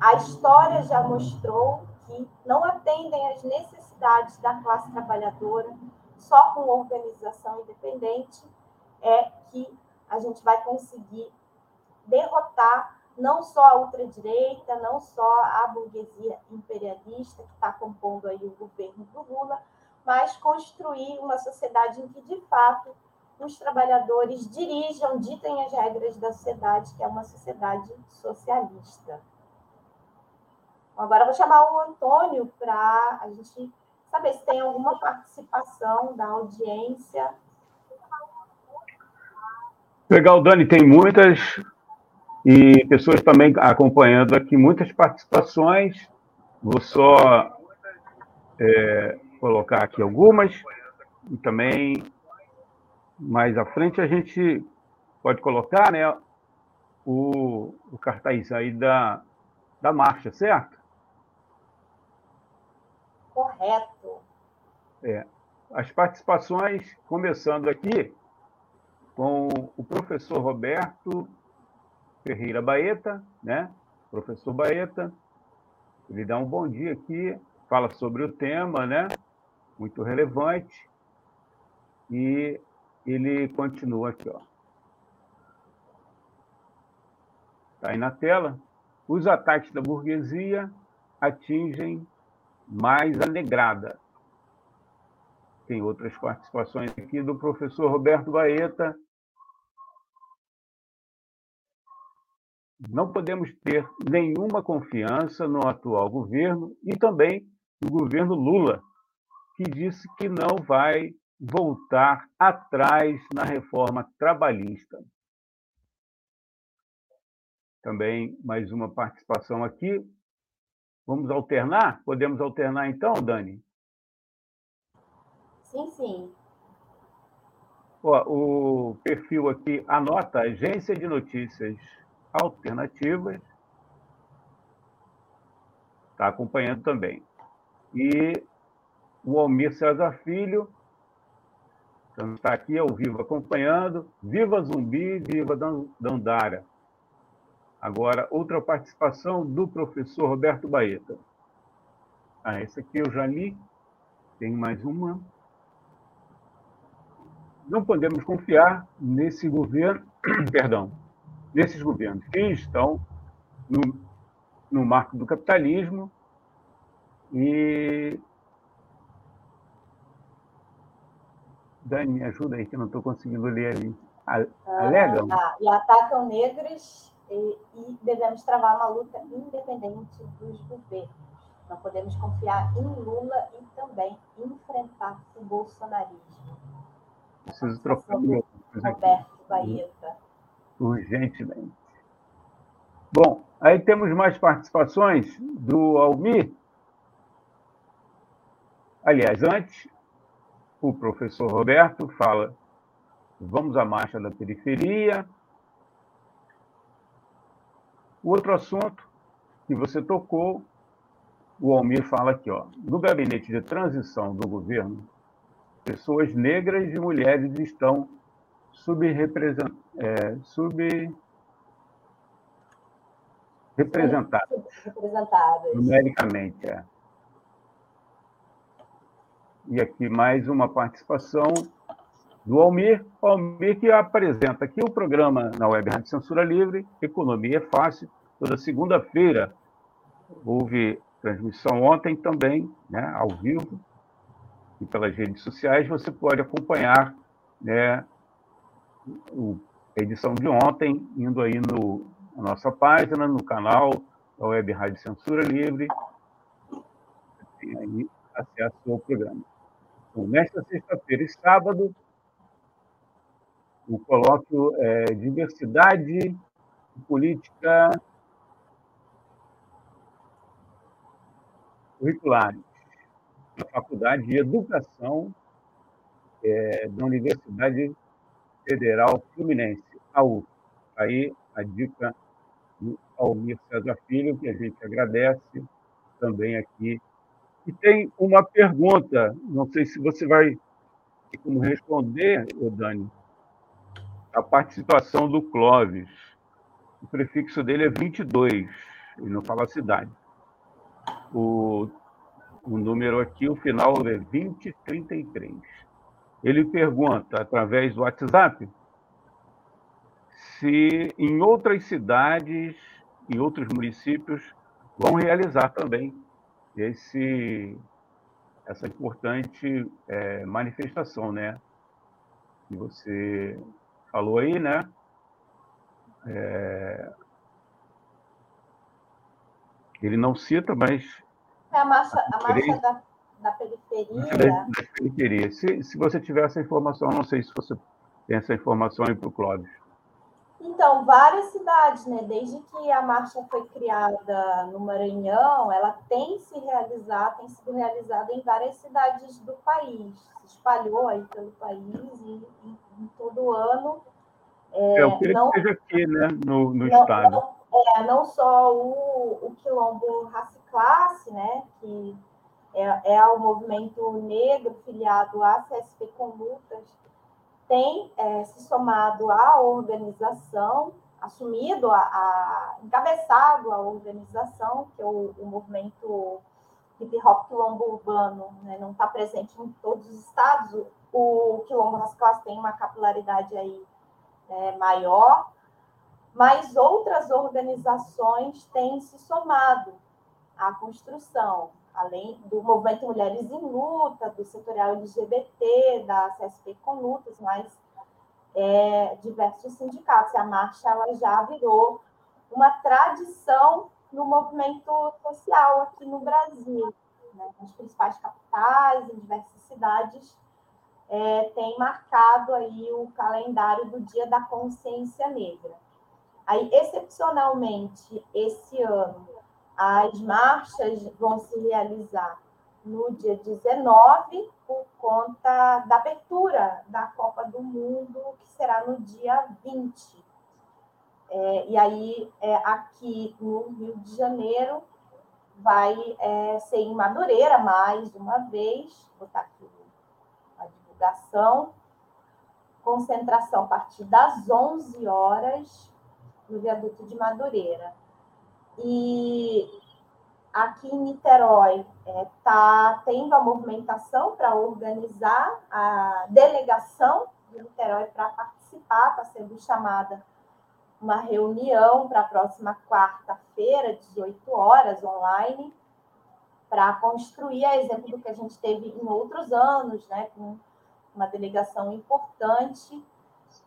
a 0.00 0.14
história 0.14 0.82
já 0.82 1.02
mostrou 1.02 1.82
que 2.06 2.28
não 2.44 2.62
atendem 2.64 3.32
às 3.32 3.42
necessidades 3.42 4.36
da 4.38 4.54
classe 4.56 4.90
trabalhadora, 4.92 5.70
só 6.18 6.52
com 6.54 6.68
organização 6.68 7.62
independente 7.62 8.44
é 9.00 9.24
que 9.50 9.78
a 10.08 10.18
gente 10.18 10.42
vai 10.42 10.62
conseguir 10.62 11.32
derrotar 12.06 13.00
não 13.16 13.42
só 13.42 13.64
a 13.64 13.76
ultradireita, 13.76 14.76
não 14.76 15.00
só 15.00 15.44
a 15.44 15.66
burguesia 15.68 16.38
imperialista 16.50 17.42
que 17.42 17.54
está 17.54 17.72
compondo 17.72 18.28
aí 18.28 18.38
o 18.42 18.50
governo 18.50 19.04
do 19.12 19.22
Lula, 19.22 19.62
mas 20.04 20.36
construir 20.36 21.18
uma 21.18 21.38
sociedade 21.38 22.00
em 22.00 22.08
que, 22.08 22.20
de 22.22 22.40
fato, 22.42 22.90
os 23.38 23.58
trabalhadores 23.58 24.48
dirijam, 24.50 25.18
ditem 25.18 25.64
as 25.64 25.72
regras 25.72 26.16
da 26.16 26.32
sociedade, 26.32 26.94
que 26.94 27.02
é 27.02 27.06
uma 27.06 27.24
sociedade 27.24 27.92
socialista. 28.08 29.20
Agora 30.96 31.24
vou 31.24 31.34
chamar 31.34 31.72
o 31.72 31.80
Antônio 31.80 32.52
para 32.58 33.20
a 33.22 33.28
gente 33.30 33.70
saber 34.10 34.34
se 34.34 34.44
tem 34.44 34.60
alguma 34.60 34.98
participação 34.98 36.14
da 36.14 36.26
audiência. 36.26 37.30
Legal, 40.08 40.42
Dani, 40.42 40.66
tem 40.66 40.86
muitas 40.86 41.38
e 42.44 42.84
pessoas 42.86 43.22
também 43.22 43.54
acompanhando 43.56 44.34
aqui, 44.34 44.56
muitas 44.56 44.92
participações. 44.92 46.08
Vou 46.62 46.80
só 46.80 47.56
é, 48.60 49.18
colocar 49.42 49.82
aqui 49.82 50.00
algumas 50.00 50.54
e 51.28 51.36
também 51.38 52.00
mais 53.18 53.58
à 53.58 53.66
frente 53.66 54.00
a 54.00 54.06
gente 54.06 54.64
pode 55.20 55.40
colocar 55.40 55.90
né, 55.90 56.16
o, 57.04 57.74
o 57.90 57.98
cartaz 57.98 58.52
aí 58.52 58.70
da, 58.70 59.20
da 59.80 59.92
marcha, 59.92 60.30
certo? 60.30 60.78
Correto. 63.34 64.20
É. 65.02 65.26
As 65.72 65.90
participações, 65.90 66.96
começando 67.08 67.68
aqui 67.68 68.14
com 69.16 69.48
o 69.76 69.82
professor 69.82 70.38
Roberto 70.38 71.28
Ferreira 72.22 72.62
Baeta, 72.62 73.20
né? 73.42 73.68
Professor 74.08 74.52
Baeta, 74.52 75.12
ele 76.08 76.24
dá 76.24 76.38
um 76.38 76.44
bom 76.44 76.68
dia 76.68 76.92
aqui, 76.92 77.36
fala 77.68 77.90
sobre 77.90 78.22
o 78.22 78.30
tema, 78.30 78.86
né? 78.86 79.08
muito 79.78 80.02
relevante. 80.02 80.88
E 82.10 82.60
ele 83.06 83.48
continua 83.48 84.10
aqui, 84.10 84.28
ó. 84.28 84.40
Está 87.74 87.90
aí 87.90 87.98
na 87.98 88.10
tela. 88.10 88.58
Os 89.08 89.26
ataques 89.26 89.72
da 89.72 89.80
burguesia 89.80 90.72
atingem 91.20 92.06
mais 92.68 93.20
a 93.20 93.26
negrada. 93.26 93.98
Tem 95.66 95.82
outras 95.82 96.16
participações 96.18 96.90
aqui 96.98 97.22
do 97.22 97.38
professor 97.38 97.90
Roberto 97.90 98.30
Baeta. 98.30 98.94
Não 102.88 103.12
podemos 103.12 103.52
ter 103.64 103.88
nenhuma 104.10 104.62
confiança 104.62 105.46
no 105.46 105.66
atual 105.66 106.10
governo 106.10 106.76
e 106.82 106.96
também 106.96 107.46
no 107.80 107.90
governo 107.90 108.34
Lula, 108.34 108.82
que 109.62 109.70
disse 109.70 110.08
que 110.16 110.28
não 110.28 110.56
vai 110.66 111.14
voltar 111.38 112.28
atrás 112.38 113.20
na 113.32 113.44
reforma 113.44 114.08
trabalhista. 114.18 114.98
Também 117.82 118.36
mais 118.44 118.72
uma 118.72 118.92
participação 118.92 119.62
aqui. 119.62 120.04
Vamos 121.06 121.30
alternar? 121.30 122.02
Podemos 122.04 122.40
alternar 122.40 122.88
então, 122.88 123.14
Dani? 123.14 123.62
Sim, 125.62 125.90
sim. 125.90 126.34
Ó, 128.02 128.24
o 128.26 128.96
perfil 129.04 129.48
aqui 129.48 129.84
anota 129.86 130.40
Agência 130.40 130.94
de 130.94 131.06
Notícias 131.06 131.76
Alternativas. 132.32 133.40
Está 136.12 136.28
acompanhando 136.28 136.82
também. 136.82 137.22
E 137.94 138.42
o 139.24 139.38
Almir 139.38 139.72
César 139.72 140.12
Filho 140.24 140.68
então, 142.12 142.34
está 142.34 142.52
aqui 142.52 142.76
ao 142.78 142.88
vivo 142.88 143.22
acompanhando. 143.22 144.06
Viva 144.22 144.62
Zumbi, 144.62 145.18
viva 145.18 145.56
Dandara. 145.98 146.64
Agora, 147.80 148.28
outra 148.30 148.60
participação 148.60 149.44
do 149.44 149.66
professor 149.66 150.28
Roberto 150.28 150.68
Baeta. 150.68 151.16
Ah, 152.44 152.60
essa 152.60 152.80
aqui 152.80 152.98
eu 152.98 153.10
já 153.10 153.26
li. 153.26 153.56
Tem 154.38 154.52
mais 154.52 154.84
uma. 154.84 155.20
Não 157.66 157.82
podemos 157.82 158.22
confiar 158.24 158.86
nesse 159.00 159.48
governo, 159.48 160.04
perdão, 160.52 160.92
nesses 161.54 161.80
governos 161.80 162.26
que 162.26 162.40
estão 162.50 163.00
no, 163.70 163.80
no 164.70 164.84
marco 164.84 165.16
do 165.16 165.24
capitalismo 165.24 166.10
e 167.32 168.18
Dani, 171.84 172.12
me 172.12 172.24
ajuda 172.24 172.56
aí, 172.56 172.66
que 172.66 172.74
eu 172.74 172.78
não 172.78 172.86
estou 172.86 173.02
conseguindo 173.02 173.46
ler 173.46 173.76
ali. 173.76 173.96
Alegam? 174.66 175.26
Ah, 175.30 175.56
e 175.60 175.68
atacam 175.68 176.28
negros 176.28 177.12
e, 177.28 177.58
e, 177.74 177.98
devemos 178.02 178.42
travar 178.44 178.76
uma 178.76 178.88
luta 178.88 179.18
independente 179.18 180.22
dos 180.38 180.60
governos. 180.62 181.10
Não 181.68 181.76
podemos 181.78 182.14
confiar 182.16 182.72
em 182.76 182.82
Lula 182.82 183.48
e 183.60 183.64
também 183.74 184.16
enfrentar 184.38 185.20
o 185.36 185.44
bolsonarismo. 185.44 186.56
Preciso 187.44 187.80
trocar 187.80 188.18
meu 188.20 188.44
Roberto 188.74 189.40
Baeta. 189.48 190.16
Urgentemente. 190.78 191.72
Bom, 193.12 193.42
aí 193.60 193.78
temos 193.80 194.10
mais 194.14 194.38
participações 194.38 195.36
do 195.40 195.98
Almir. 195.98 196.52
Aliás, 199.04 199.42
antes, 199.42 199.88
o 200.82 200.92
professor 200.92 201.50
Roberto 201.50 202.08
fala: 202.08 202.52
vamos 203.40 203.76
à 203.76 203.84
marcha 203.84 204.20
da 204.20 204.30
periferia. 204.30 205.24
O 208.22 208.30
outro 208.30 208.52
assunto 208.52 209.08
que 209.66 209.74
você 209.74 210.02
tocou, 210.02 210.62
o 211.60 211.72
Almir 211.72 212.02
fala 212.02 212.32
aqui, 212.32 212.50
ó, 212.50 212.66
no 212.76 212.98
gabinete 212.98 213.46
de 213.46 213.62
transição 213.62 214.34
do 214.34 214.46
governo, 214.46 215.08
pessoas 215.84 216.34
negras 216.34 216.92
e 216.92 216.98
mulheres 216.98 217.58
estão 217.58 218.08
subrepresentadas. 218.72 219.76
É, 219.98 220.36
sub 220.42 221.14
representadas. 223.76 224.64
Representadas. 224.84 225.74
Numericamente, 225.74 226.66
é. 226.66 226.84
E 229.72 229.80
aqui 229.80 230.06
mais 230.06 230.46
uma 230.50 230.68
participação 230.68 231.50
do 232.44 232.60
Almir. 232.60 233.02
O 233.22 233.26
Almir 233.26 233.80
que 233.80 233.90
apresenta 233.90 234.66
aqui 234.66 234.82
o 234.82 234.90
programa 234.90 235.50
na 235.58 235.66
Web 235.66 235.88
Rádio 235.88 236.10
Censura 236.10 236.44
Livre, 236.44 236.86
Economia 237.00 237.56
é 237.56 237.60
Fácil, 237.74 238.06
toda 238.38 238.58
segunda-feira. 238.58 239.54
Houve 240.44 241.00
transmissão 241.22 241.84
ontem 241.84 242.14
também, 242.14 242.70
né, 242.90 243.14
ao 243.16 243.30
vivo, 243.30 243.80
e 244.78 244.84
pelas 244.84 245.16
redes 245.16 245.42
sociais 245.42 245.88
você 245.88 246.12
pode 246.12 246.42
acompanhar 246.42 247.14
né, 247.58 248.04
a 249.08 250.02
edição 250.02 250.34
de 250.34 250.48
ontem, 250.48 251.08
indo 251.16 251.40
aí 251.40 251.58
no, 251.58 252.06
na 252.36 252.50
nossa 252.50 252.70
página, 252.70 253.26
no 253.26 253.42
canal 253.42 253.90
da 254.38 254.48
Web 254.48 254.70
Rádio 254.70 255.00
Censura 255.00 255.42
Livre. 255.42 255.88
Tem 257.58 257.78
aí 257.78 258.10
acesso 258.34 258.76
ao 258.86 258.98
programa. 258.98 259.51
Então, 260.12 260.28
nesta 260.28 260.62
sexta-feira 260.64 261.22
e 261.22 261.28
sábado, 261.28 261.94
o 263.88 263.98
colóquio 263.98 264.74
é 264.78 265.04
Diversidade 265.06 266.36
Política 267.08 267.90
Curricular, 271.98 272.54
da 273.56 273.64
Faculdade 273.70 274.26
de 274.26 274.36
Educação 274.36 275.34
é, 276.44 276.88
da 276.88 277.06
Universidade 277.06 277.96
Federal 278.68 279.22
Fluminense, 279.34 279.82
a 280.12 280.22
UF. 280.22 280.46
Aí 280.94 281.32
a 281.54 281.62
dica 281.62 282.14
do 282.78 282.98
Almir 283.16 283.58
César 283.70 283.96
Filho, 284.06 284.36
que 284.36 284.48
a 284.48 284.52
gente 284.52 284.76
agradece 284.84 285.64
também 286.20 286.56
aqui 286.56 287.00
e 287.66 287.72
tem 287.72 288.12
uma 288.18 288.42
pergunta, 288.42 289.36
não 289.44 289.66
sei 289.66 289.84
se 289.84 289.98
você 289.98 290.26
vai 290.26 290.58
como 291.42 291.60
responder, 291.60 292.46
Dani, 292.72 293.10
a 294.34 294.42
participação 294.42 295.28
do 295.28 295.42
Clóvis. 295.42 296.08
O 297.02 297.06
prefixo 297.06 297.62
dele 297.62 297.86
é 297.86 297.88
22, 297.88 298.68
ele 299.18 299.30
não 299.30 299.42
fala 299.42 299.66
cidade. 299.66 300.10
O, 301.34 301.88
o 302.62 302.78
número 302.78 303.20
aqui, 303.20 303.48
o 303.48 303.56
final 303.56 303.94
é 304.06 304.18
2033. 304.18 305.54
Ele 306.44 306.64
pergunta, 306.64 307.40
através 307.40 307.94
do 307.94 308.02
WhatsApp, 308.02 308.68
se 310.30 311.14
em 311.18 311.40
outras 311.40 311.84
cidades 311.84 312.76
e 313.28 313.38
outros 313.38 313.68
municípios 313.68 314.54
vão 314.98 315.14
realizar 315.14 315.70
também 315.70 316.14
esse, 316.76 317.78
essa 318.66 318.86
importante 318.86 319.90
é, 320.08 320.44
manifestação, 320.44 321.32
né? 321.32 321.60
Que 322.68 322.76
você 322.76 323.60
falou 324.10 324.38
aí, 324.38 324.58
né? 324.58 324.88
É, 326.26 327.12
ele 330.02 330.16
não 330.16 330.34
cita, 330.34 330.74
mas. 330.74 331.04
É 331.72 331.78
a 331.78 331.84
marcha, 331.84 332.18
a 332.18 332.42
marcha 332.42 332.80
da, 332.80 333.02
da 333.40 333.52
periferia. 333.52 334.24
Da 334.36 334.82
periferia. 334.94 335.52
Se, 335.52 335.82
se 335.82 335.98
você 335.98 336.20
tiver 336.20 336.44
essa 336.44 336.60
informação, 336.60 337.08
não 337.10 337.24
sei 337.24 337.42
se 337.42 337.52
você 337.54 337.74
tem 338.26 338.36
essa 338.36 338.54
informação 338.54 339.04
aí 339.06 339.14
para 339.14 339.28
o 339.28 339.32
Clóvis. 339.32 339.81
Então, 340.64 341.04
várias 341.04 341.46
cidades, 341.46 342.06
né? 342.06 342.22
Desde 342.22 342.58
que 342.60 342.92
a 342.92 343.02
marcha 343.02 343.42
foi 343.50 343.64
criada 343.66 344.66
no 344.66 344.78
Maranhão, 344.78 345.72
ela 345.72 345.98
tem 346.08 346.38
se 346.38 346.56
realizado, 346.58 347.38
tem 347.38 347.48
sido 347.48 347.72
realizada 347.72 348.32
em 348.32 348.40
várias 348.40 348.76
cidades 348.76 349.38
do 349.40 349.54
país. 349.64 350.14
Se 350.42 350.46
espalhou 350.46 351.08
aí 351.08 351.22
pelo 351.24 351.50
país 351.52 352.20
e, 352.20 352.46
e 352.64 352.78
em 353.00 353.06
todo 353.18 353.52
ano. 353.52 354.00
É, 354.72 354.98
é, 354.98 355.02
eu 355.02 355.18
queria 355.18 355.34
não, 355.34 355.50
que 355.50 355.60
seja 355.60 355.72
aqui, 355.72 356.06
né? 356.06 356.28
No, 356.46 356.72
no 356.72 356.86
não, 356.86 357.00
estado. 357.00 357.30
Não, 357.30 357.54
é, 357.96 358.04
não 358.04 358.24
só 358.24 358.72
o, 358.72 359.38
o 359.42 359.56
Quilombo 359.62 360.24
Raça 360.26 360.58
Classe, 360.70 361.32
né? 361.32 361.64
Que 361.80 362.16
é, 362.74 363.14
é 363.16 363.24
o 363.26 363.38
movimento 363.38 364.12
negro 364.12 364.76
filiado 364.84 365.42
à 365.42 365.62
CSP 365.62 366.06
com 366.16 366.26
lutas 366.26 367.02
tem 367.72 368.12
é, 368.18 368.44
se 368.44 368.64
somado 368.64 369.32
à 369.32 369.58
organização, 369.58 370.92
assumido, 371.22 371.90
a, 371.90 371.96
a, 371.96 372.76
encabeçado 372.82 373.72
a 373.72 373.78
organização, 373.78 374.88
que 374.94 375.00
é 375.00 375.06
o, 375.06 375.34
o 375.38 375.46
movimento 375.46 376.38
hip 377.00 377.16
hop 377.26 377.48
quilombo 377.48 377.94
urbano, 377.94 378.54
né, 378.62 378.76
não 378.78 378.90
está 378.90 379.06
presente 379.06 379.58
em 379.58 379.72
todos 379.80 380.06
os 380.06 380.20
estados, 380.20 380.86
o 381.10 381.64
quilombo 381.66 381.96
das 381.96 382.14
classes 382.14 382.44
tem 382.44 382.58
uma 382.58 382.72
capilaridade 382.72 383.56
aí 383.56 383.82
é, 384.50 384.76
maior, 384.76 385.50
mas 386.34 386.76
outras 386.76 387.30
organizações 387.30 388.66
têm 388.66 389.00
se 389.00 389.18
somado 389.20 389.94
à 390.58 390.74
construção, 390.74 391.70
além 391.94 392.40
do 392.46 392.62
Movimento 392.62 393.06
Mulheres 393.06 393.50
em 393.50 393.60
Luta, 393.60 394.30
do 394.30 394.44
Setorial 394.44 394.92
LGBT, 394.92 396.04
da 396.06 396.30
CSP 396.30 396.76
com 396.82 396.94
Lutas, 396.94 397.34
mas 397.40 397.66
é, 398.54 399.16
diversos 399.16 399.72
sindicatos. 399.74 400.34
A 400.34 400.44
marcha 400.44 400.88
ela 400.88 401.14
já 401.14 401.42
virou 401.42 402.00
uma 402.50 402.70
tradição 402.80 403.90
no 404.12 404.24
movimento 404.24 405.12
social 405.22 405.82
aqui 405.82 406.06
no 406.06 406.20
Brasil. 406.20 406.94
Né? 407.34 407.48
As 407.62 407.72
principais 407.72 408.18
capitais, 408.18 409.08
em 409.10 409.18
diversas 409.20 409.62
cidades, 409.62 410.36
é, 411.08 411.44
tem 411.54 411.78
marcado 411.78 412.54
aí 412.54 412.90
o 412.92 413.10
calendário 413.12 413.86
do 413.86 414.00
Dia 414.00 414.26
da 414.26 414.40
Consciência 414.42 415.28
Negra. 415.28 415.74
Aí, 416.46 416.68
excepcionalmente, 416.72 418.24
esse 418.34 418.82
ano, 418.82 419.26
as 419.76 420.18
marchas 420.20 421.02
vão 421.18 421.38
se 421.38 421.58
realizar 421.60 422.40
no 422.84 423.12
dia 423.12 423.36
19, 423.36 424.50
por 424.66 424.84
conta 424.98 425.78
da 425.80 425.96
abertura 425.96 426.82
da 426.88 427.06
Copa 427.08 427.44
do 427.44 427.62
Mundo, 427.62 428.20
que 428.40 428.48
será 428.48 428.84
no 428.84 429.00
dia 429.00 429.48
20. 429.64 430.24
É, 431.30 431.66
e 431.68 431.78
aí, 431.78 432.32
é, 432.40 432.56
aqui 432.56 433.34
no 433.40 433.68
Rio 433.70 433.96
de 433.98 434.16
Janeiro, 434.16 434.82
vai 435.58 435.94
é, 436.18 436.58
ser 436.60 436.78
em 436.78 436.94
Madureira 436.94 437.58
mais 437.58 438.14
uma 438.14 438.38
vez, 438.38 439.08
vou 439.18 439.26
botar 439.28 439.40
aqui 439.40 439.70
a 440.58 440.66
divulgação, 440.66 441.72
concentração 442.82 443.64
a 443.64 443.68
partir 443.68 444.04
das 444.04 444.48
11 444.50 445.06
horas 445.06 445.92
no 446.48 446.60
viaduto 446.60 447.04
de 447.04 447.14
Madureira. 447.14 447.94
E 448.78 449.68
aqui 450.52 450.88
em 450.88 450.98
Niterói 450.98 451.86
está 452.06 452.20
é, 452.20 452.30
tá 452.42 453.02
tendo 453.04 453.34
a 453.34 453.40
movimentação 453.40 454.36
para 454.36 454.54
organizar 454.54 455.60
a 455.70 456.26
delegação 456.28 457.26
de 457.50 457.58
Niterói 457.58 458.04
para 458.06 458.28
participar, 458.30 459.10
está 459.10 459.24
sendo 459.26 459.60
chamada 459.60 460.24
uma 461.00 461.16
reunião 461.16 462.08
para 462.08 462.20
a 462.20 462.24
próxima 462.24 462.78
quarta-feira, 462.88 463.94
18 463.94 464.52
horas, 464.52 465.02
online, 465.02 465.74
para 466.70 466.92
construir, 466.94 467.64
a 467.64 467.76
exemplo 467.76 468.08
do 468.08 468.18
que 468.18 468.30
a 468.30 468.32
gente 468.32 468.56
teve 468.58 468.88
em 468.88 469.06
outros 469.06 469.52
anos, 469.52 470.06
né, 470.08 470.30
com 470.34 470.56
uma 471.14 471.26
delegação 471.26 471.92
importante, 471.92 473.04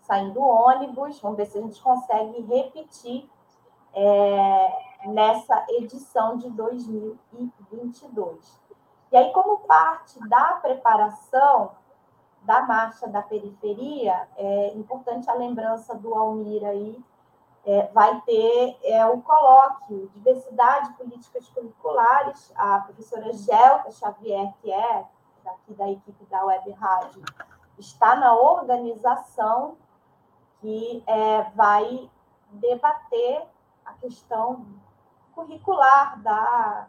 saindo 0.02 0.42
ônibus, 0.42 1.20
vamos 1.20 1.38
ver 1.38 1.46
se 1.46 1.58
a 1.58 1.62
gente 1.62 1.82
consegue 1.82 2.42
repetir 2.42 3.30
é, 3.94 4.95
nessa 5.06 5.66
edição 5.70 6.38
de 6.38 6.50
2022. 6.50 8.62
E 9.12 9.18
aí, 9.18 9.32
como 9.32 9.60
parte 9.60 10.20
da 10.28 10.54
preparação 10.62 11.72
da 12.42 12.62
Marcha 12.62 13.08
da 13.08 13.22
Periferia, 13.22 14.28
é 14.38 14.74
importante 14.76 15.30
a 15.30 15.34
lembrança 15.34 15.96
do 15.96 16.14
Almir 16.14 16.64
aí, 16.64 17.04
é, 17.66 17.88
vai 17.88 18.22
ter 18.22 18.78
é, 18.84 19.06
o 19.08 19.20
colóquio 19.22 20.10
Diversidade 20.14 20.94
Políticas 20.94 21.50
Curriculares, 21.50 22.54
a 22.56 22.80
professora 22.80 23.34
Gelta 23.34 23.92
Xavier, 23.92 24.54
que 24.62 24.72
é 24.72 25.06
daqui 25.44 25.74
da 25.74 25.90
equipe 25.90 26.26
da 26.26 26.46
Web 26.46 26.72
Rádio, 26.72 27.24
está 27.80 28.16
na 28.16 28.36
organização 28.36 29.78
que 30.62 31.04
é, 31.08 31.44
vai 31.56 32.10
debater 32.52 33.44
a 33.84 33.94
questão 33.94 34.66
curricular 35.36 36.20
da, 36.22 36.88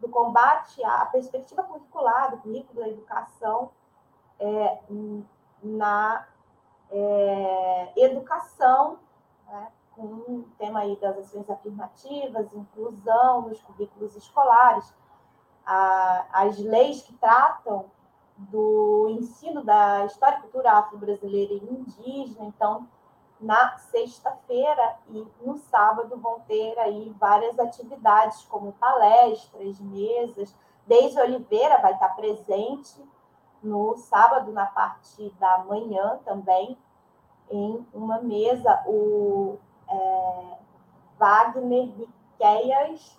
do 0.00 0.08
combate 0.08 0.82
à 0.84 1.04
perspectiva 1.06 1.62
curricular 1.64 2.30
do 2.30 2.38
currículo 2.38 2.80
da 2.80 2.88
educação 2.88 3.70
é, 4.38 4.78
na 5.62 6.26
é, 6.90 7.92
educação 7.96 8.98
né, 9.46 9.68
com 9.94 10.02
o 10.02 10.48
tema 10.58 10.80
aí 10.80 10.96
das 10.96 11.18
ações 11.18 11.48
afirmativas, 11.50 12.52
inclusão 12.52 13.42
nos 13.42 13.60
currículos 13.62 14.16
escolares, 14.16 14.92
a, 15.66 16.26
as 16.32 16.58
leis 16.58 17.02
que 17.02 17.14
tratam 17.14 17.86
do 18.36 19.08
ensino 19.10 19.62
da 19.62 20.04
história 20.06 20.38
e 20.38 20.40
cultura 20.42 20.72
afro-brasileira 20.72 21.54
e 21.54 21.64
indígena. 21.64 22.46
Então, 22.46 22.88
na 23.44 23.76
sexta-feira 23.76 24.96
e 25.10 25.26
no 25.42 25.58
sábado 25.58 26.16
vão 26.16 26.40
ter 26.40 26.78
aí 26.78 27.14
várias 27.20 27.58
atividades, 27.58 28.42
como 28.44 28.72
palestras, 28.72 29.78
mesas. 29.80 30.54
Deise 30.86 31.20
Oliveira 31.20 31.78
vai 31.78 31.92
estar 31.92 32.08
presente 32.16 33.02
no 33.62 33.96
sábado, 33.96 34.50
na 34.52 34.66
parte 34.66 35.30
da 35.38 35.58
manhã 35.64 36.18
também, 36.24 36.76
em 37.50 37.86
uma 37.92 38.20
mesa, 38.20 38.82
o 38.86 39.58
é, 39.88 40.58
Wagner 41.18 41.90
Riqueias 41.96 43.18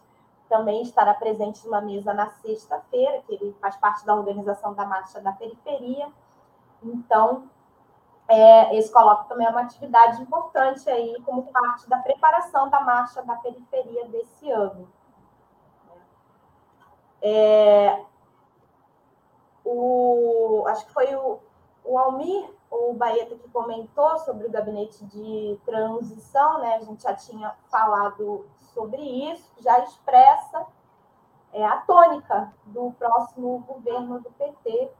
também 0.49 0.81
estará 0.81 1.13
presente 1.13 1.65
numa 1.65 1.81
mesa 1.81 2.13
na 2.13 2.29
sexta-feira, 2.29 3.21
que 3.23 3.33
ele 3.33 3.55
faz 3.61 3.75
parte 3.77 4.05
da 4.05 4.15
organização 4.15 4.73
da 4.73 4.85
Marcha 4.85 5.19
da 5.19 5.31
Periferia. 5.31 6.07
Então, 6.83 7.49
é, 8.27 8.75
esse 8.75 8.91
colóquio 8.91 9.27
também 9.27 9.45
é 9.45 9.49
uma 9.49 9.61
atividade 9.61 10.21
importante 10.21 10.89
aí, 10.89 11.21
como 11.23 11.51
parte 11.51 11.88
da 11.88 11.97
preparação 11.99 12.69
da 12.69 12.81
Marcha 12.81 13.21
da 13.21 13.35
Periferia 13.35 14.05
desse 14.05 14.49
ano. 14.49 14.89
É, 17.21 18.03
o, 19.63 20.63
acho 20.67 20.85
que 20.85 20.93
foi 20.93 21.15
o, 21.15 21.39
o 21.83 21.97
Almir 21.97 22.55
o 22.75 22.93
Baeta 22.93 23.35
que 23.35 23.49
comentou 23.49 24.17
sobre 24.19 24.47
o 24.47 24.51
gabinete 24.51 25.03
de 25.05 25.59
transição, 25.65 26.59
né? 26.59 26.75
A 26.75 26.81
gente 26.81 27.03
já 27.03 27.13
tinha 27.13 27.55
falado 27.69 28.45
sobre 28.73 29.01
isso, 29.01 29.49
já 29.59 29.79
expressa 29.79 30.65
é, 31.53 31.65
a 31.65 31.77
tônica 31.77 32.53
do 32.65 32.91
próximo 32.97 33.59
governo 33.59 34.19
do 34.19 34.29
PT 34.31 34.91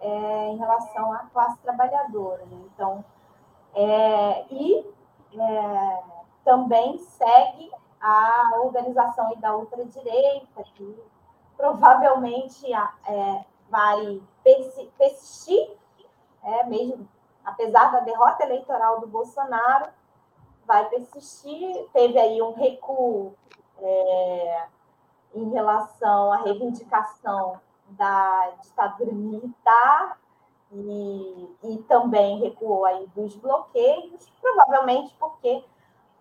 é, 0.00 0.48
em 0.48 0.56
relação 0.56 1.12
à 1.12 1.18
classe 1.32 1.58
trabalhadora. 1.58 2.44
Né? 2.46 2.58
Então, 2.74 3.04
é, 3.74 4.44
e 4.50 4.86
é, 5.38 6.02
também 6.44 6.98
segue 6.98 7.70
a 8.00 8.60
organização 8.62 9.34
da 9.36 9.56
ultradireita, 9.56 10.62
que 10.74 11.02
provavelmente 11.56 12.72
é, 12.72 13.44
vai 13.68 14.20
persistir 14.98 15.76
é, 16.46 16.62
mesmo 16.64 17.08
apesar 17.44 17.92
da 17.92 18.00
derrota 18.00 18.44
eleitoral 18.44 19.00
do 19.00 19.06
Bolsonaro, 19.06 19.88
vai 20.66 20.88
persistir. 20.88 21.88
Teve 21.92 22.18
aí 22.18 22.42
um 22.42 22.52
recuo 22.52 23.34
é, 23.78 24.66
em 25.34 25.50
relação 25.50 26.32
à 26.32 26.38
reivindicação 26.38 27.60
da 27.90 28.50
ditadura 28.62 29.12
militar 29.12 30.18
e, 30.72 31.56
e 31.62 31.78
também 31.88 32.40
recuou 32.40 32.84
aí 32.84 33.06
dos 33.14 33.36
bloqueios, 33.36 34.30
provavelmente 34.40 35.14
porque 35.18 35.64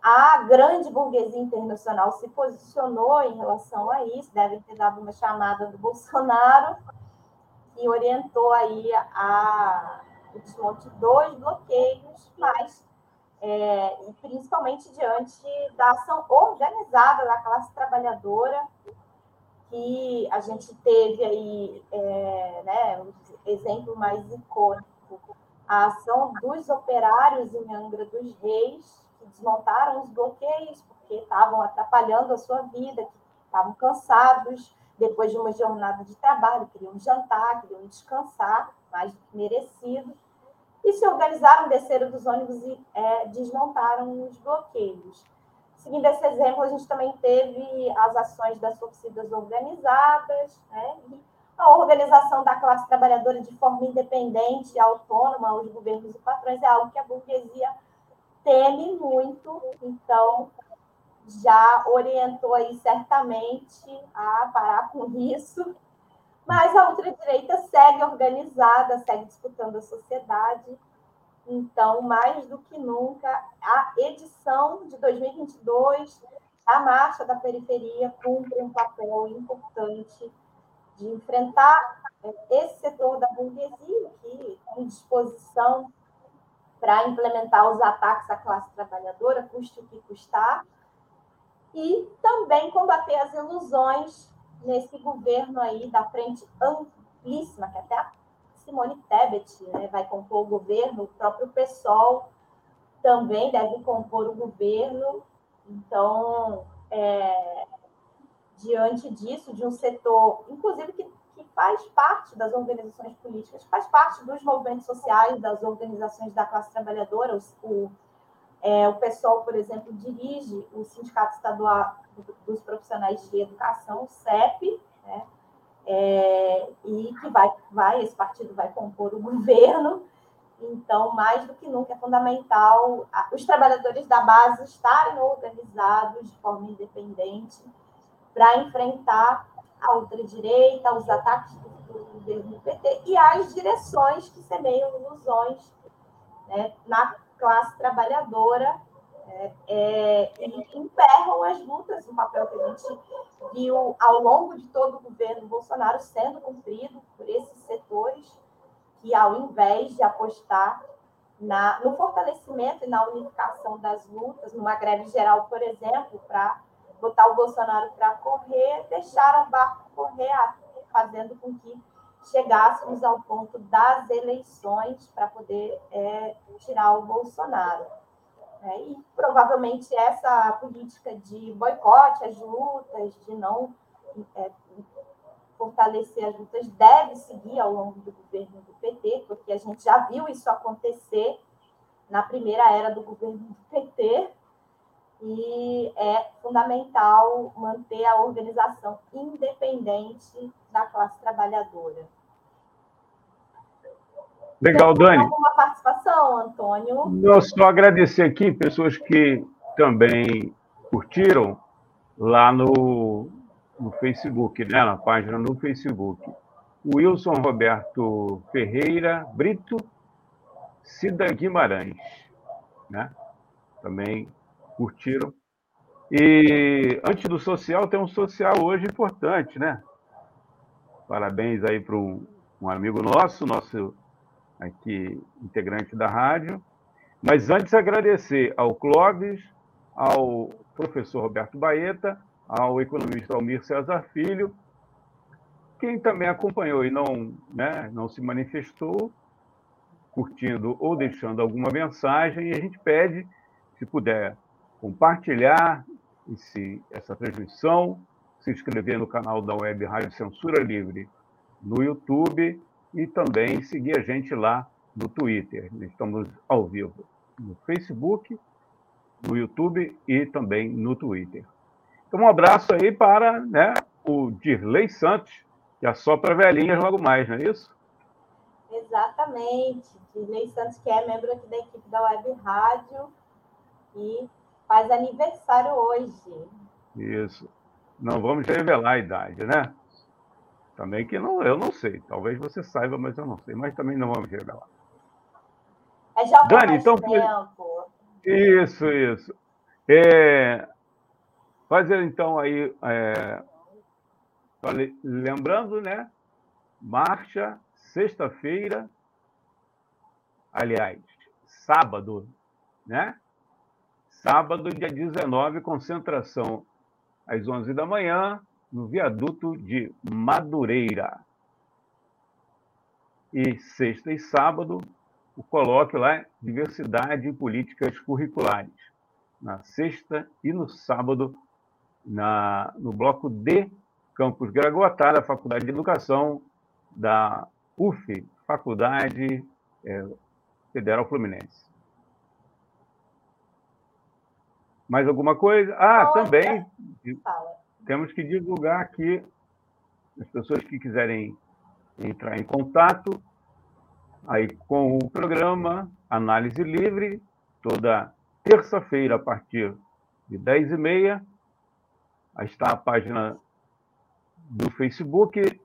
a 0.02 0.44
grande 0.44 0.92
burguesia 0.92 1.42
internacional 1.42 2.12
se 2.14 2.28
posicionou 2.30 3.24
em 3.24 3.38
relação 3.38 3.90
a 3.90 4.06
isso, 4.06 4.32
devem 4.34 4.62
ter 4.62 4.76
dado 4.76 5.02
uma 5.02 5.12
chamada 5.12 5.66
do 5.68 5.78
Bolsonaro 5.80 6.78
e 7.78 7.90
orientou 7.90 8.54
aí 8.54 8.94
a, 8.94 10.02
o 10.34 10.40
desmonte 10.40 10.88
dos 10.90 11.34
bloqueios, 11.40 12.32
mas 12.38 12.86
é, 13.42 13.98
principalmente 14.22 14.90
diante 14.94 15.44
da 15.76 15.92
ação 15.92 16.24
organizada 16.30 17.26
da 17.26 17.38
classe 17.40 17.74
trabalhadora, 17.74 18.62
que 19.70 20.28
a 20.32 20.40
gente 20.40 20.74
teve 20.76 21.24
aí, 21.24 21.84
é, 21.92 22.64
né, 22.64 23.02
o 23.02 23.50
exemplo 23.50 23.96
mais 23.96 24.32
icônico, 24.32 24.86
a 25.68 25.88
ação 25.88 26.34
dos 26.42 26.70
operários 26.70 27.54
em 27.54 27.76
Angra 27.76 28.06
dos 28.06 28.36
Reis, 28.40 29.06
que 29.20 29.26
desmontaram 29.28 30.04
os 30.04 30.10
bloqueios 30.10 30.82
porque 30.84 31.16
estavam 31.16 31.62
atrapalhando 31.62 32.34
a 32.34 32.38
sua 32.38 32.62
vida, 32.64 33.08
estavam 33.46 33.74
cansados. 33.74 34.76
Depois 34.98 35.30
de 35.30 35.38
uma 35.38 35.52
jornada 35.52 36.06
de 36.06 36.16
trabalho, 36.16 36.70
queriam 36.72 36.98
jantar, 36.98 37.62
queriam 37.62 37.86
descansar, 37.86 38.74
mais 38.90 39.12
do 39.12 39.20
que 39.20 39.38
merecido. 39.38 40.16
E 40.86 40.94
se 40.94 41.06
organizaram, 41.06 41.68
desceram 41.68 42.12
dos 42.12 42.26
ônibus 42.26 42.64
e 42.64 42.80
é, 42.94 43.28
desmontaram 43.28 44.24
os 44.24 44.38
bloqueios. 44.38 45.26
Seguindo 45.86 46.06
esse 46.08 46.26
exemplo, 46.26 46.64
a 46.64 46.68
gente 46.68 46.88
também 46.88 47.12
teve 47.22 47.94
as 47.96 48.16
ações 48.16 48.60
das 48.60 48.76
torcidas 48.80 49.32
organizadas, 49.32 50.60
né? 50.72 50.98
a 51.56 51.78
organização 51.78 52.44
da 52.44 52.56
classe 52.56 52.88
trabalhadora 52.88 53.40
de 53.40 53.56
forma 53.58 53.86
independente 53.86 54.74
e 54.74 54.80
autônoma, 54.80 55.54
os 55.54 55.72
governos 55.72 56.16
e 56.16 56.18
patrões, 56.18 56.60
é 56.64 56.66
algo 56.66 56.90
que 56.90 56.98
a 56.98 57.04
burguesia 57.04 57.70
teme 58.44 58.96
muito, 58.96 59.62
então 59.80 60.50
já 61.28 61.84
orientou 61.86 62.56
aí 62.56 62.76
certamente 62.80 63.88
a 64.16 64.50
parar 64.52 64.90
com 64.92 65.06
isso. 65.16 65.76
Mas 66.48 66.76
a 66.76 66.90
ultradireita 66.90 67.58
segue 67.58 68.04
organizada, 68.04 68.98
segue 69.06 69.26
disputando 69.26 69.76
a 69.76 69.82
sociedade. 69.84 70.80
Então, 71.48 72.02
mais 72.02 72.48
do 72.48 72.58
que 72.58 72.78
nunca, 72.78 73.30
a 73.62 73.94
edição 73.98 74.88
de 74.88 74.98
2022 74.98 76.22
a 76.66 76.80
Marcha 76.80 77.24
da 77.24 77.36
Periferia 77.36 78.14
cumpre 78.24 78.60
um 78.62 78.72
papel 78.72 79.28
importante 79.28 80.32
de 80.98 81.08
enfrentar 81.08 82.02
é, 82.24 82.64
esse 82.64 82.80
setor 82.80 83.20
da 83.20 83.28
burguesia 83.28 84.10
que, 84.22 84.60
em 84.78 84.88
disposição 84.88 85.92
para 86.80 87.08
implementar 87.08 87.70
os 87.70 87.82
ataques 87.82 88.30
à 88.30 88.38
classe 88.38 88.70
trabalhadora, 88.72 89.44
custe 89.44 89.80
o 89.80 89.88
que 89.88 90.02
custar, 90.02 90.66
e 91.74 92.10
também 92.22 92.72
combater 92.72 93.16
as 93.16 93.34
ilusões 93.34 94.32
nesse 94.62 94.98
governo 94.98 95.62
aí 95.62 95.90
da 95.90 96.06
frente 96.06 96.48
amplíssima, 96.62 97.70
que 97.70 97.78
até 97.78 97.98
a 97.98 98.12
Simone 98.66 99.02
Tebet 99.08 99.64
né, 99.70 99.88
vai 99.88 100.06
compor 100.08 100.42
o 100.42 100.46
governo, 100.46 101.04
o 101.04 101.08
próprio 101.08 101.48
PSOL 101.50 102.30
também 103.02 103.52
deve 103.52 103.82
compor 103.84 104.28
o 104.28 104.34
governo. 104.34 105.24
Então, 105.70 106.66
é, 106.90 107.68
diante 108.58 109.10
disso, 109.14 109.54
de 109.54 109.66
um 109.66 109.72
setor, 109.72 110.44
inclusive 110.50 110.92
que, 110.94 111.04
que 111.36 111.44
faz 111.56 111.84
parte 111.90 112.36
das 112.36 112.52
organizações 112.54 113.16
políticas, 113.18 113.64
faz 113.66 113.88
parte 113.88 114.26
dos 114.26 114.42
movimentos 114.44 114.86
sociais, 114.86 115.40
das 115.40 115.62
organizações 115.62 116.34
da 116.34 116.46
classe 116.46 116.72
trabalhadora, 116.72 117.40
o, 117.64 117.92
é, 118.62 118.88
o 118.90 118.96
pessoal, 118.96 119.44
por 119.44 119.56
exemplo, 119.56 119.94
dirige 119.94 120.66
o 120.74 120.84
Sindicato 120.84 121.36
Estadual 121.36 121.98
dos 122.48 122.62
Profissionais 122.62 123.30
de 123.30 123.42
Educação, 123.42 124.04
o 124.04 124.08
CEP, 124.08 124.82
né? 125.06 125.26
É, 125.88 126.70
e 126.84 127.14
que 127.22 127.30
vai, 127.30 127.52
vai, 127.72 128.04
esse 128.04 128.16
partido 128.16 128.54
vai 128.56 128.72
compor 128.72 129.14
o 129.14 129.20
governo. 129.20 130.04
Então, 130.62 131.14
mais 131.14 131.46
do 131.46 131.54
que 131.54 131.68
nunca, 131.68 131.94
é 131.94 131.98
fundamental 131.98 133.08
os 133.32 133.46
trabalhadores 133.46 134.08
da 134.08 134.22
base 134.22 134.64
estarem 134.64 135.20
organizados 135.20 136.32
de 136.32 136.38
forma 136.38 136.68
independente 136.70 137.62
para 138.34 138.58
enfrentar 138.60 139.48
a 139.82 139.96
ultradireita, 139.96 140.94
os 140.94 141.08
ataques 141.10 141.54
do 141.56 142.00
governo 142.14 142.52
do 142.52 142.60
PT 142.62 143.02
e 143.06 143.18
as 143.18 143.54
direções 143.54 144.30
que 144.30 144.42
semeiam 144.44 145.00
ilusões 145.00 145.74
né, 146.48 146.74
na 146.88 147.16
classe 147.38 147.78
trabalhadora 147.78 148.80
é, 149.36 149.52
é, 149.68 150.34
e 150.40 150.78
emperram 150.78 151.44
as 151.44 151.60
lutas, 151.66 152.08
um 152.08 152.16
papel 152.16 152.48
que 152.48 152.62
a 152.62 152.68
gente 152.70 153.00
viu 153.54 153.96
ao 154.00 154.22
longo 154.22 154.58
de 154.58 154.66
todo 154.68 154.98
o 154.98 155.02
governo 155.02 155.48
Bolsonaro 155.48 156.00
sendo 156.00 156.40
cumprido 156.40 157.02
por 157.18 157.28
esses 157.28 157.60
setores 157.64 158.26
que, 159.02 159.14
ao 159.14 159.36
invés 159.42 159.96
de 159.96 160.04
apostar 160.04 160.84
na, 161.40 161.82
no 161.82 161.96
fortalecimento 161.98 162.86
e 162.86 162.88
na 162.88 163.06
unificação 163.10 163.78
das 163.80 164.06
lutas, 164.08 164.54
numa 164.54 164.76
greve 164.76 165.10
geral, 165.10 165.46
por 165.46 165.62
exemplo, 165.62 166.20
para 166.28 166.62
botar 167.02 167.28
o 167.28 167.36
Bolsonaro 167.36 167.92
para 167.92 168.12
correr, 168.16 168.86
deixaram 168.90 169.48
o 169.48 169.50
barco 169.50 169.90
correr, 169.96 170.54
fazendo 170.92 171.36
com 171.36 171.54
que 171.60 171.78
chegássemos 172.32 173.04
ao 173.04 173.22
ponto 173.22 173.60
das 173.60 174.10
eleições 174.10 175.06
para 175.14 175.28
poder 175.28 175.80
é, 175.92 176.36
tirar 176.60 176.98
o 176.98 177.02
Bolsonaro. 177.02 177.86
É, 178.64 178.82
e 178.82 178.98
provavelmente 179.16 179.96
essa 179.96 180.54
política 180.54 181.16
de 181.16 181.54
boicote 181.54 182.24
às 182.24 182.38
lutas, 182.40 183.14
de 183.26 183.36
não 183.36 183.74
é, 184.36 184.50
fortalecer 185.58 186.26
as 186.26 186.38
lutas, 186.38 186.68
deve 186.70 187.16
seguir 187.16 187.60
ao 187.60 187.72
longo 187.72 188.00
do 188.00 188.12
governo 188.12 188.62
do 188.62 188.74
PT, 188.82 189.26
porque 189.28 189.52
a 189.52 189.58
gente 189.58 189.84
já 189.84 190.00
viu 190.08 190.28
isso 190.28 190.50
acontecer 190.50 191.40
na 192.10 192.24
primeira 192.24 192.72
era 192.72 192.90
do 192.90 193.02
governo 193.02 193.38
do 193.38 193.56
PT, 193.70 194.32
e 195.22 195.94
é 195.96 196.30
fundamental 196.42 197.54
manter 197.56 198.06
a 198.06 198.22
organização 198.22 199.00
independente 199.14 200.52
da 200.72 200.86
classe 200.86 201.20
trabalhadora. 201.20 202.08
Legal, 204.62 204.94
Dani. 204.94 205.24
Alguma 205.24 205.52
participação, 205.52 206.38
Antônio? 206.40 207.22
Eu 207.24 207.42
só 207.42 207.66
agradecer 207.66 208.24
aqui 208.24 208.52
pessoas 208.52 208.98
que 208.98 209.44
também 209.76 210.54
curtiram 210.90 211.60
lá 212.18 212.52
no, 212.52 213.30
no 213.80 213.92
Facebook, 213.92 214.64
né, 214.64 214.84
na 214.84 214.98
página 214.98 215.38
no 215.38 215.56
Facebook. 215.56 216.24
Wilson 216.86 217.34
Roberto 217.34 218.42
Ferreira 218.52 219.26
Brito, 219.34 219.78
Cida 220.84 221.26
Guimarães, 221.34 221.98
né? 222.90 223.12
Também 223.82 224.28
curtiram. 224.78 225.34
E 226.12 227.02
antes 227.04 227.28
do 227.28 227.40
social, 227.40 227.88
tem 227.88 228.00
um 228.00 228.08
social 228.08 228.64
hoje 228.64 228.86
importante, 228.86 229.58
né? 229.58 229.82
Parabéns 231.08 231.64
aí 231.64 231.80
para 231.80 231.96
um, 231.96 232.26
um 232.62 232.70
amigo 232.70 233.02
nosso, 233.02 233.46
nosso 233.48 233.96
aqui 234.60 235.22
integrante 235.42 235.96
da 235.96 236.08
rádio. 236.08 236.62
Mas 237.22 237.50
antes 237.50 237.74
agradecer 237.74 238.54
ao 238.56 238.76
Clóvis, 238.76 239.44
ao 239.96 240.50
professor 240.76 241.22
Roberto 241.22 241.58
Baeta, 241.58 242.20
ao 242.48 242.80
economista 242.82 243.34
Almir 243.34 243.64
César 243.64 244.04
Filho, 244.14 244.56
quem 245.80 246.00
também 246.00 246.28
acompanhou 246.28 246.86
e 246.86 246.92
não, 246.92 247.34
né, 247.54 247.90
não 247.92 248.08
se 248.08 248.22
manifestou, 248.22 249.12
curtindo 250.12 250.78
ou 250.80 250.96
deixando 250.96 251.42
alguma 251.42 251.70
mensagem, 251.72 252.50
e 252.50 252.52
a 252.52 252.60
gente 252.60 252.80
pede, 252.80 253.28
se 253.78 253.86
puder, 253.86 254.38
compartilhar 254.80 255.84
esse, 256.32 256.82
essa 256.92 257.16
transmissão, 257.16 258.00
se 258.40 258.52
inscrever 258.52 258.98
no 258.98 259.08
canal 259.08 259.42
da 259.42 259.56
Web 259.56 259.84
Rádio 259.86 260.12
Censura 260.12 260.64
Livre 260.64 261.10
no 261.62 261.84
YouTube 261.84 262.62
e 262.96 263.06
também 263.06 263.62
seguir 263.62 264.00
a 264.00 264.02
gente 264.02 264.34
lá 264.34 264.68
no 264.96 265.10
Twitter. 265.10 265.70
Estamos 265.82 266.28
ao 266.48 266.66
vivo 266.66 267.06
no 267.38 267.56
Facebook, 267.66 268.40
no 269.28 269.36
YouTube 269.36 269.96
e 270.08 270.26
também 270.26 270.70
no 270.70 270.96
Twitter. 270.96 271.44
Então, 272.08 272.22
um 272.22 272.28
abraço 272.28 272.74
aí 272.74 272.92
para 272.92 273.42
né, 273.42 273.74
o 274.06 274.32
Dirley 274.32 274.88
Santos, 274.88 275.34
que 275.80 275.94
só 275.96 276.16
para 276.16 276.34
velhinhas 276.34 276.82
logo 276.82 276.98
mais, 276.98 277.28
não 277.28 277.36
é 277.36 277.44
isso? 277.44 277.70
Exatamente. 278.72 279.90
Dirley 280.16 280.48
Santos, 280.48 280.78
que 280.80 280.90
é 280.90 281.06
membro 281.06 281.34
aqui 281.34 281.48
da 281.48 281.58
equipe 281.58 281.90
da 281.90 282.02
Web 282.02 282.32
Rádio 282.44 283.10
e 283.98 284.30
faz 284.68 284.90
aniversário 284.90 285.72
hoje. 285.72 286.48
Isso. 286.96 287.50
Não 288.00 288.22
vamos 288.22 288.48
revelar 288.48 288.92
a 288.92 288.98
idade, 288.98 289.44
né? 289.44 289.74
Também 290.76 291.08
que 291.08 291.18
não, 291.18 291.42
eu 291.42 291.58
não 291.58 291.72
sei. 291.72 292.02
Talvez 292.02 292.38
você 292.38 292.62
saiba, 292.62 292.98
mas 292.98 293.18
eu 293.18 293.26
não 293.26 293.38
sei. 293.40 293.56
Mas 293.56 293.74
também 293.76 293.98
não 293.98 294.12
vamos 294.12 294.30
revelar. 294.30 294.68
É 296.18 296.26
já 296.26 296.42
Dani, 296.44 296.78
então 296.78 296.96
tempo. 296.96 297.90
Isso, 298.24 298.86
isso. 298.92 299.36
É... 299.88 300.68
Fazer 301.70 302.02
então 302.04 302.38
aí. 302.38 302.76
É... 302.82 303.44
Lembrando, 305.04 305.80
né? 305.80 306.10
Marcha, 306.82 307.60
sexta-feira. 307.76 308.90
Aliás, 310.52 311.00
sábado, 311.46 312.28
né? 312.86 313.18
Sábado, 314.10 314.70
dia 314.70 314.88
19, 314.88 315.62
concentração 315.62 316.66
às 317.28 317.48
11 317.48 317.74
da 317.74 317.86
manhã, 317.86 318.42
no 318.72 318.88
viaduto 318.88 319.56
de 319.58 319.94
Madureira. 320.04 321.20
E 323.34 323.58
sexta 323.60 324.12
e 324.12 324.20
sábado, 324.20 324.82
o 325.36 325.44
colóquio 325.44 326.00
lá, 326.00 326.26
Diversidade 326.42 327.28
em 327.28 327.34
Políticas 327.34 328.00
Curriculares. 328.00 328.74
Na 329.42 329.62
sexta 329.64 330.28
e 330.44 330.54
no 330.54 330.68
sábado, 330.70 331.36
na, 332.06 332.74
no 332.78 332.92
bloco 332.92 333.30
D, 333.30 333.70
Campus 334.14 334.50
Gragoatá, 334.52 335.12
da 335.12 335.22
Faculdade 335.22 335.66
de 335.66 335.72
Educação 335.72 336.42
da 336.96 337.48
UF, 337.78 338.26
Faculdade 338.48 339.44
é, 339.84 340.06
Federal 340.72 341.08
Fluminense. 341.08 341.66
Mais 344.88 345.08
alguma 345.08 345.36
coisa? 345.36 345.76
Ah, 345.76 346.06
também 346.14 346.66
temos 347.86 348.12
que 348.12 348.24
divulgar 348.24 348.82
aqui 348.82 349.24
as 350.20 350.28
pessoas 350.30 350.64
que 350.64 350.80
quiserem 350.80 351.38
entrar 352.00 352.40
em 352.40 352.44
contato 352.44 353.22
aí 354.28 354.48
com 354.68 354.98
o 354.98 355.10
programa 355.10 355.90
Análise 356.10 356.64
Livre, 356.64 357.22
toda 357.62 358.14
terça-feira, 358.44 359.16
a 359.16 359.20
partir 359.20 359.74
de 360.28 360.38
10h30. 360.38 361.22
Está 362.42 362.72
a 362.72 362.78
página 362.78 363.38
do 364.50 364.70
Facebook, 364.72 365.60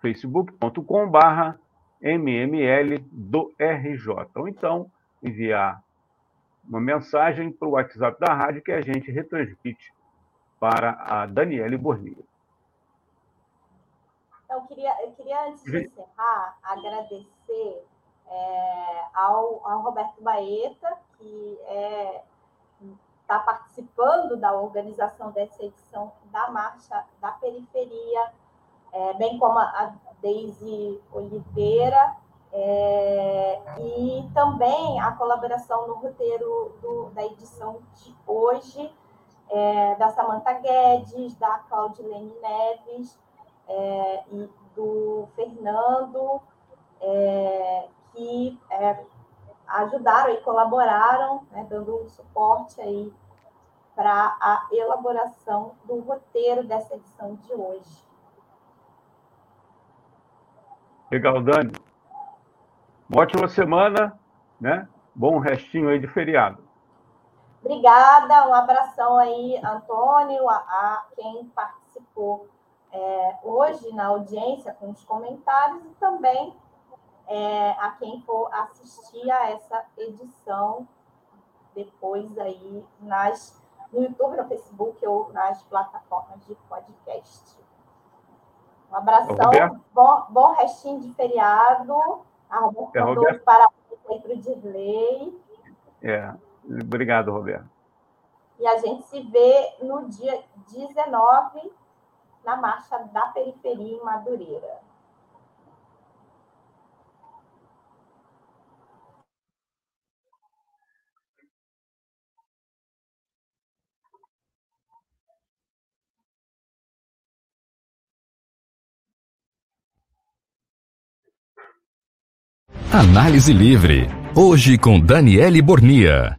facebook.com.br 0.00 1.58
MML 2.02 2.98
do 3.10 3.54
RJ. 3.58 4.30
Ou 4.34 4.48
então, 4.48 4.90
enviar 5.22 5.82
uma 6.68 6.80
mensagem 6.80 7.50
para 7.50 7.68
o 7.68 7.72
WhatsApp 7.72 8.20
da 8.20 8.34
rádio 8.34 8.62
que 8.62 8.72
a 8.72 8.82
gente 8.82 9.10
retransmite 9.10 9.95
para 10.58 10.92
a 11.00 11.26
Daniele 11.26 11.76
Bornia. 11.76 12.16
Então, 14.44 14.58
eu 14.58 14.62
queria, 14.66 15.04
eu 15.04 15.12
queria 15.12 15.48
antes 15.48 15.62
de 15.64 15.84
encerrar, 15.84 16.56
agradecer 16.62 17.84
é, 18.28 19.04
ao, 19.14 19.60
ao 19.68 19.82
Roberto 19.82 20.22
Baeta, 20.22 20.96
que 21.18 21.58
está 21.60 21.72
é, 21.72 22.24
tá 23.26 23.38
participando 23.40 24.36
da 24.36 24.52
organização 24.52 25.30
dessa 25.32 25.62
edição 25.64 26.12
da 26.30 26.50
Marcha 26.50 27.04
da 27.20 27.32
Periferia, 27.32 28.32
é, 28.92 29.14
bem 29.14 29.38
como 29.38 29.58
a 29.58 29.94
Deise 30.22 31.00
Oliveira, 31.12 32.16
é, 32.52 33.60
e 33.78 34.30
também 34.32 35.00
a 35.00 35.12
colaboração 35.12 35.86
no 35.88 35.94
roteiro 35.94 36.78
do, 36.80 37.10
da 37.10 37.24
edição 37.26 37.82
de 37.94 38.14
hoje, 38.26 38.90
é, 39.50 39.94
da 39.96 40.08
Samantha 40.10 40.52
Guedes, 40.54 41.34
da 41.36 41.58
Claudilene 41.68 42.34
Neves 42.40 43.18
é, 43.68 44.24
e 44.32 44.50
do 44.74 45.28
Fernando, 45.34 46.40
é, 47.00 47.88
que 48.12 48.58
é, 48.70 49.04
ajudaram 49.66 50.32
e 50.32 50.40
colaboraram, 50.42 51.46
né, 51.50 51.66
dando 51.68 52.08
suporte 52.08 52.80
aí 52.80 53.12
para 53.94 54.36
a 54.40 54.68
elaboração 54.72 55.74
do 55.84 56.00
roteiro 56.00 56.64
dessa 56.64 56.94
edição 56.94 57.34
de 57.36 57.52
hoje. 57.54 58.06
Legal, 61.10 61.42
Dani. 61.42 61.72
Uma 63.08 63.22
ótima 63.22 63.48
semana, 63.48 64.18
né? 64.60 64.88
Bom 65.14 65.38
restinho 65.38 65.88
aí 65.88 65.98
de 65.98 66.08
feriado. 66.08 66.65
Obrigada, 67.66 68.48
um 68.48 68.54
abração 68.54 69.18
aí, 69.18 69.56
Antônio, 69.56 70.48
a, 70.48 70.54
a 70.54 71.06
quem 71.16 71.46
participou 71.46 72.46
é, 72.92 73.38
hoje 73.42 73.92
na 73.92 74.06
audiência 74.06 74.72
com 74.74 74.90
os 74.90 75.02
comentários 75.04 75.84
e 75.84 75.88
também 75.98 76.56
é, 77.26 77.70
a 77.72 77.90
quem 77.98 78.20
for 78.20 78.54
assistir 78.54 79.28
a 79.32 79.50
essa 79.50 79.84
edição 79.98 80.86
depois 81.74 82.38
aí 82.38 82.86
nas, 83.00 83.60
no 83.92 84.04
YouTube, 84.04 84.36
no 84.36 84.46
Facebook 84.46 85.04
ou 85.04 85.32
nas 85.32 85.60
plataformas 85.64 86.46
de 86.46 86.54
podcast. 86.68 87.58
Um 88.92 88.96
abração, 88.96 89.80
bom, 89.92 90.26
bom 90.30 90.52
restinho 90.52 91.00
de 91.00 91.12
feriado. 91.14 92.22
É, 92.94 93.38
parabéns 93.38 93.76
aí 94.08 94.20
para 94.20 94.32
o 94.34 94.36
Dirley. 94.36 95.42
É, 96.00 96.32
obrigado, 96.68 97.32
Roberto. 97.32 97.68
E 98.58 98.66
a 98.66 98.78
gente 98.78 99.04
se 99.06 99.20
vê 99.20 99.76
no 99.82 100.08
dia 100.08 100.42
19 100.68 101.72
na 102.44 102.56
Marcha 102.56 102.98
da 103.12 103.26
Periferia 103.28 103.96
em 103.96 104.04
Madureira. 104.04 104.86
Análise 122.92 123.52
Livre. 123.52 124.08
Hoje 124.34 124.78
com 124.78 124.98
Daniele 124.98 125.60
Bornia. 125.60 126.38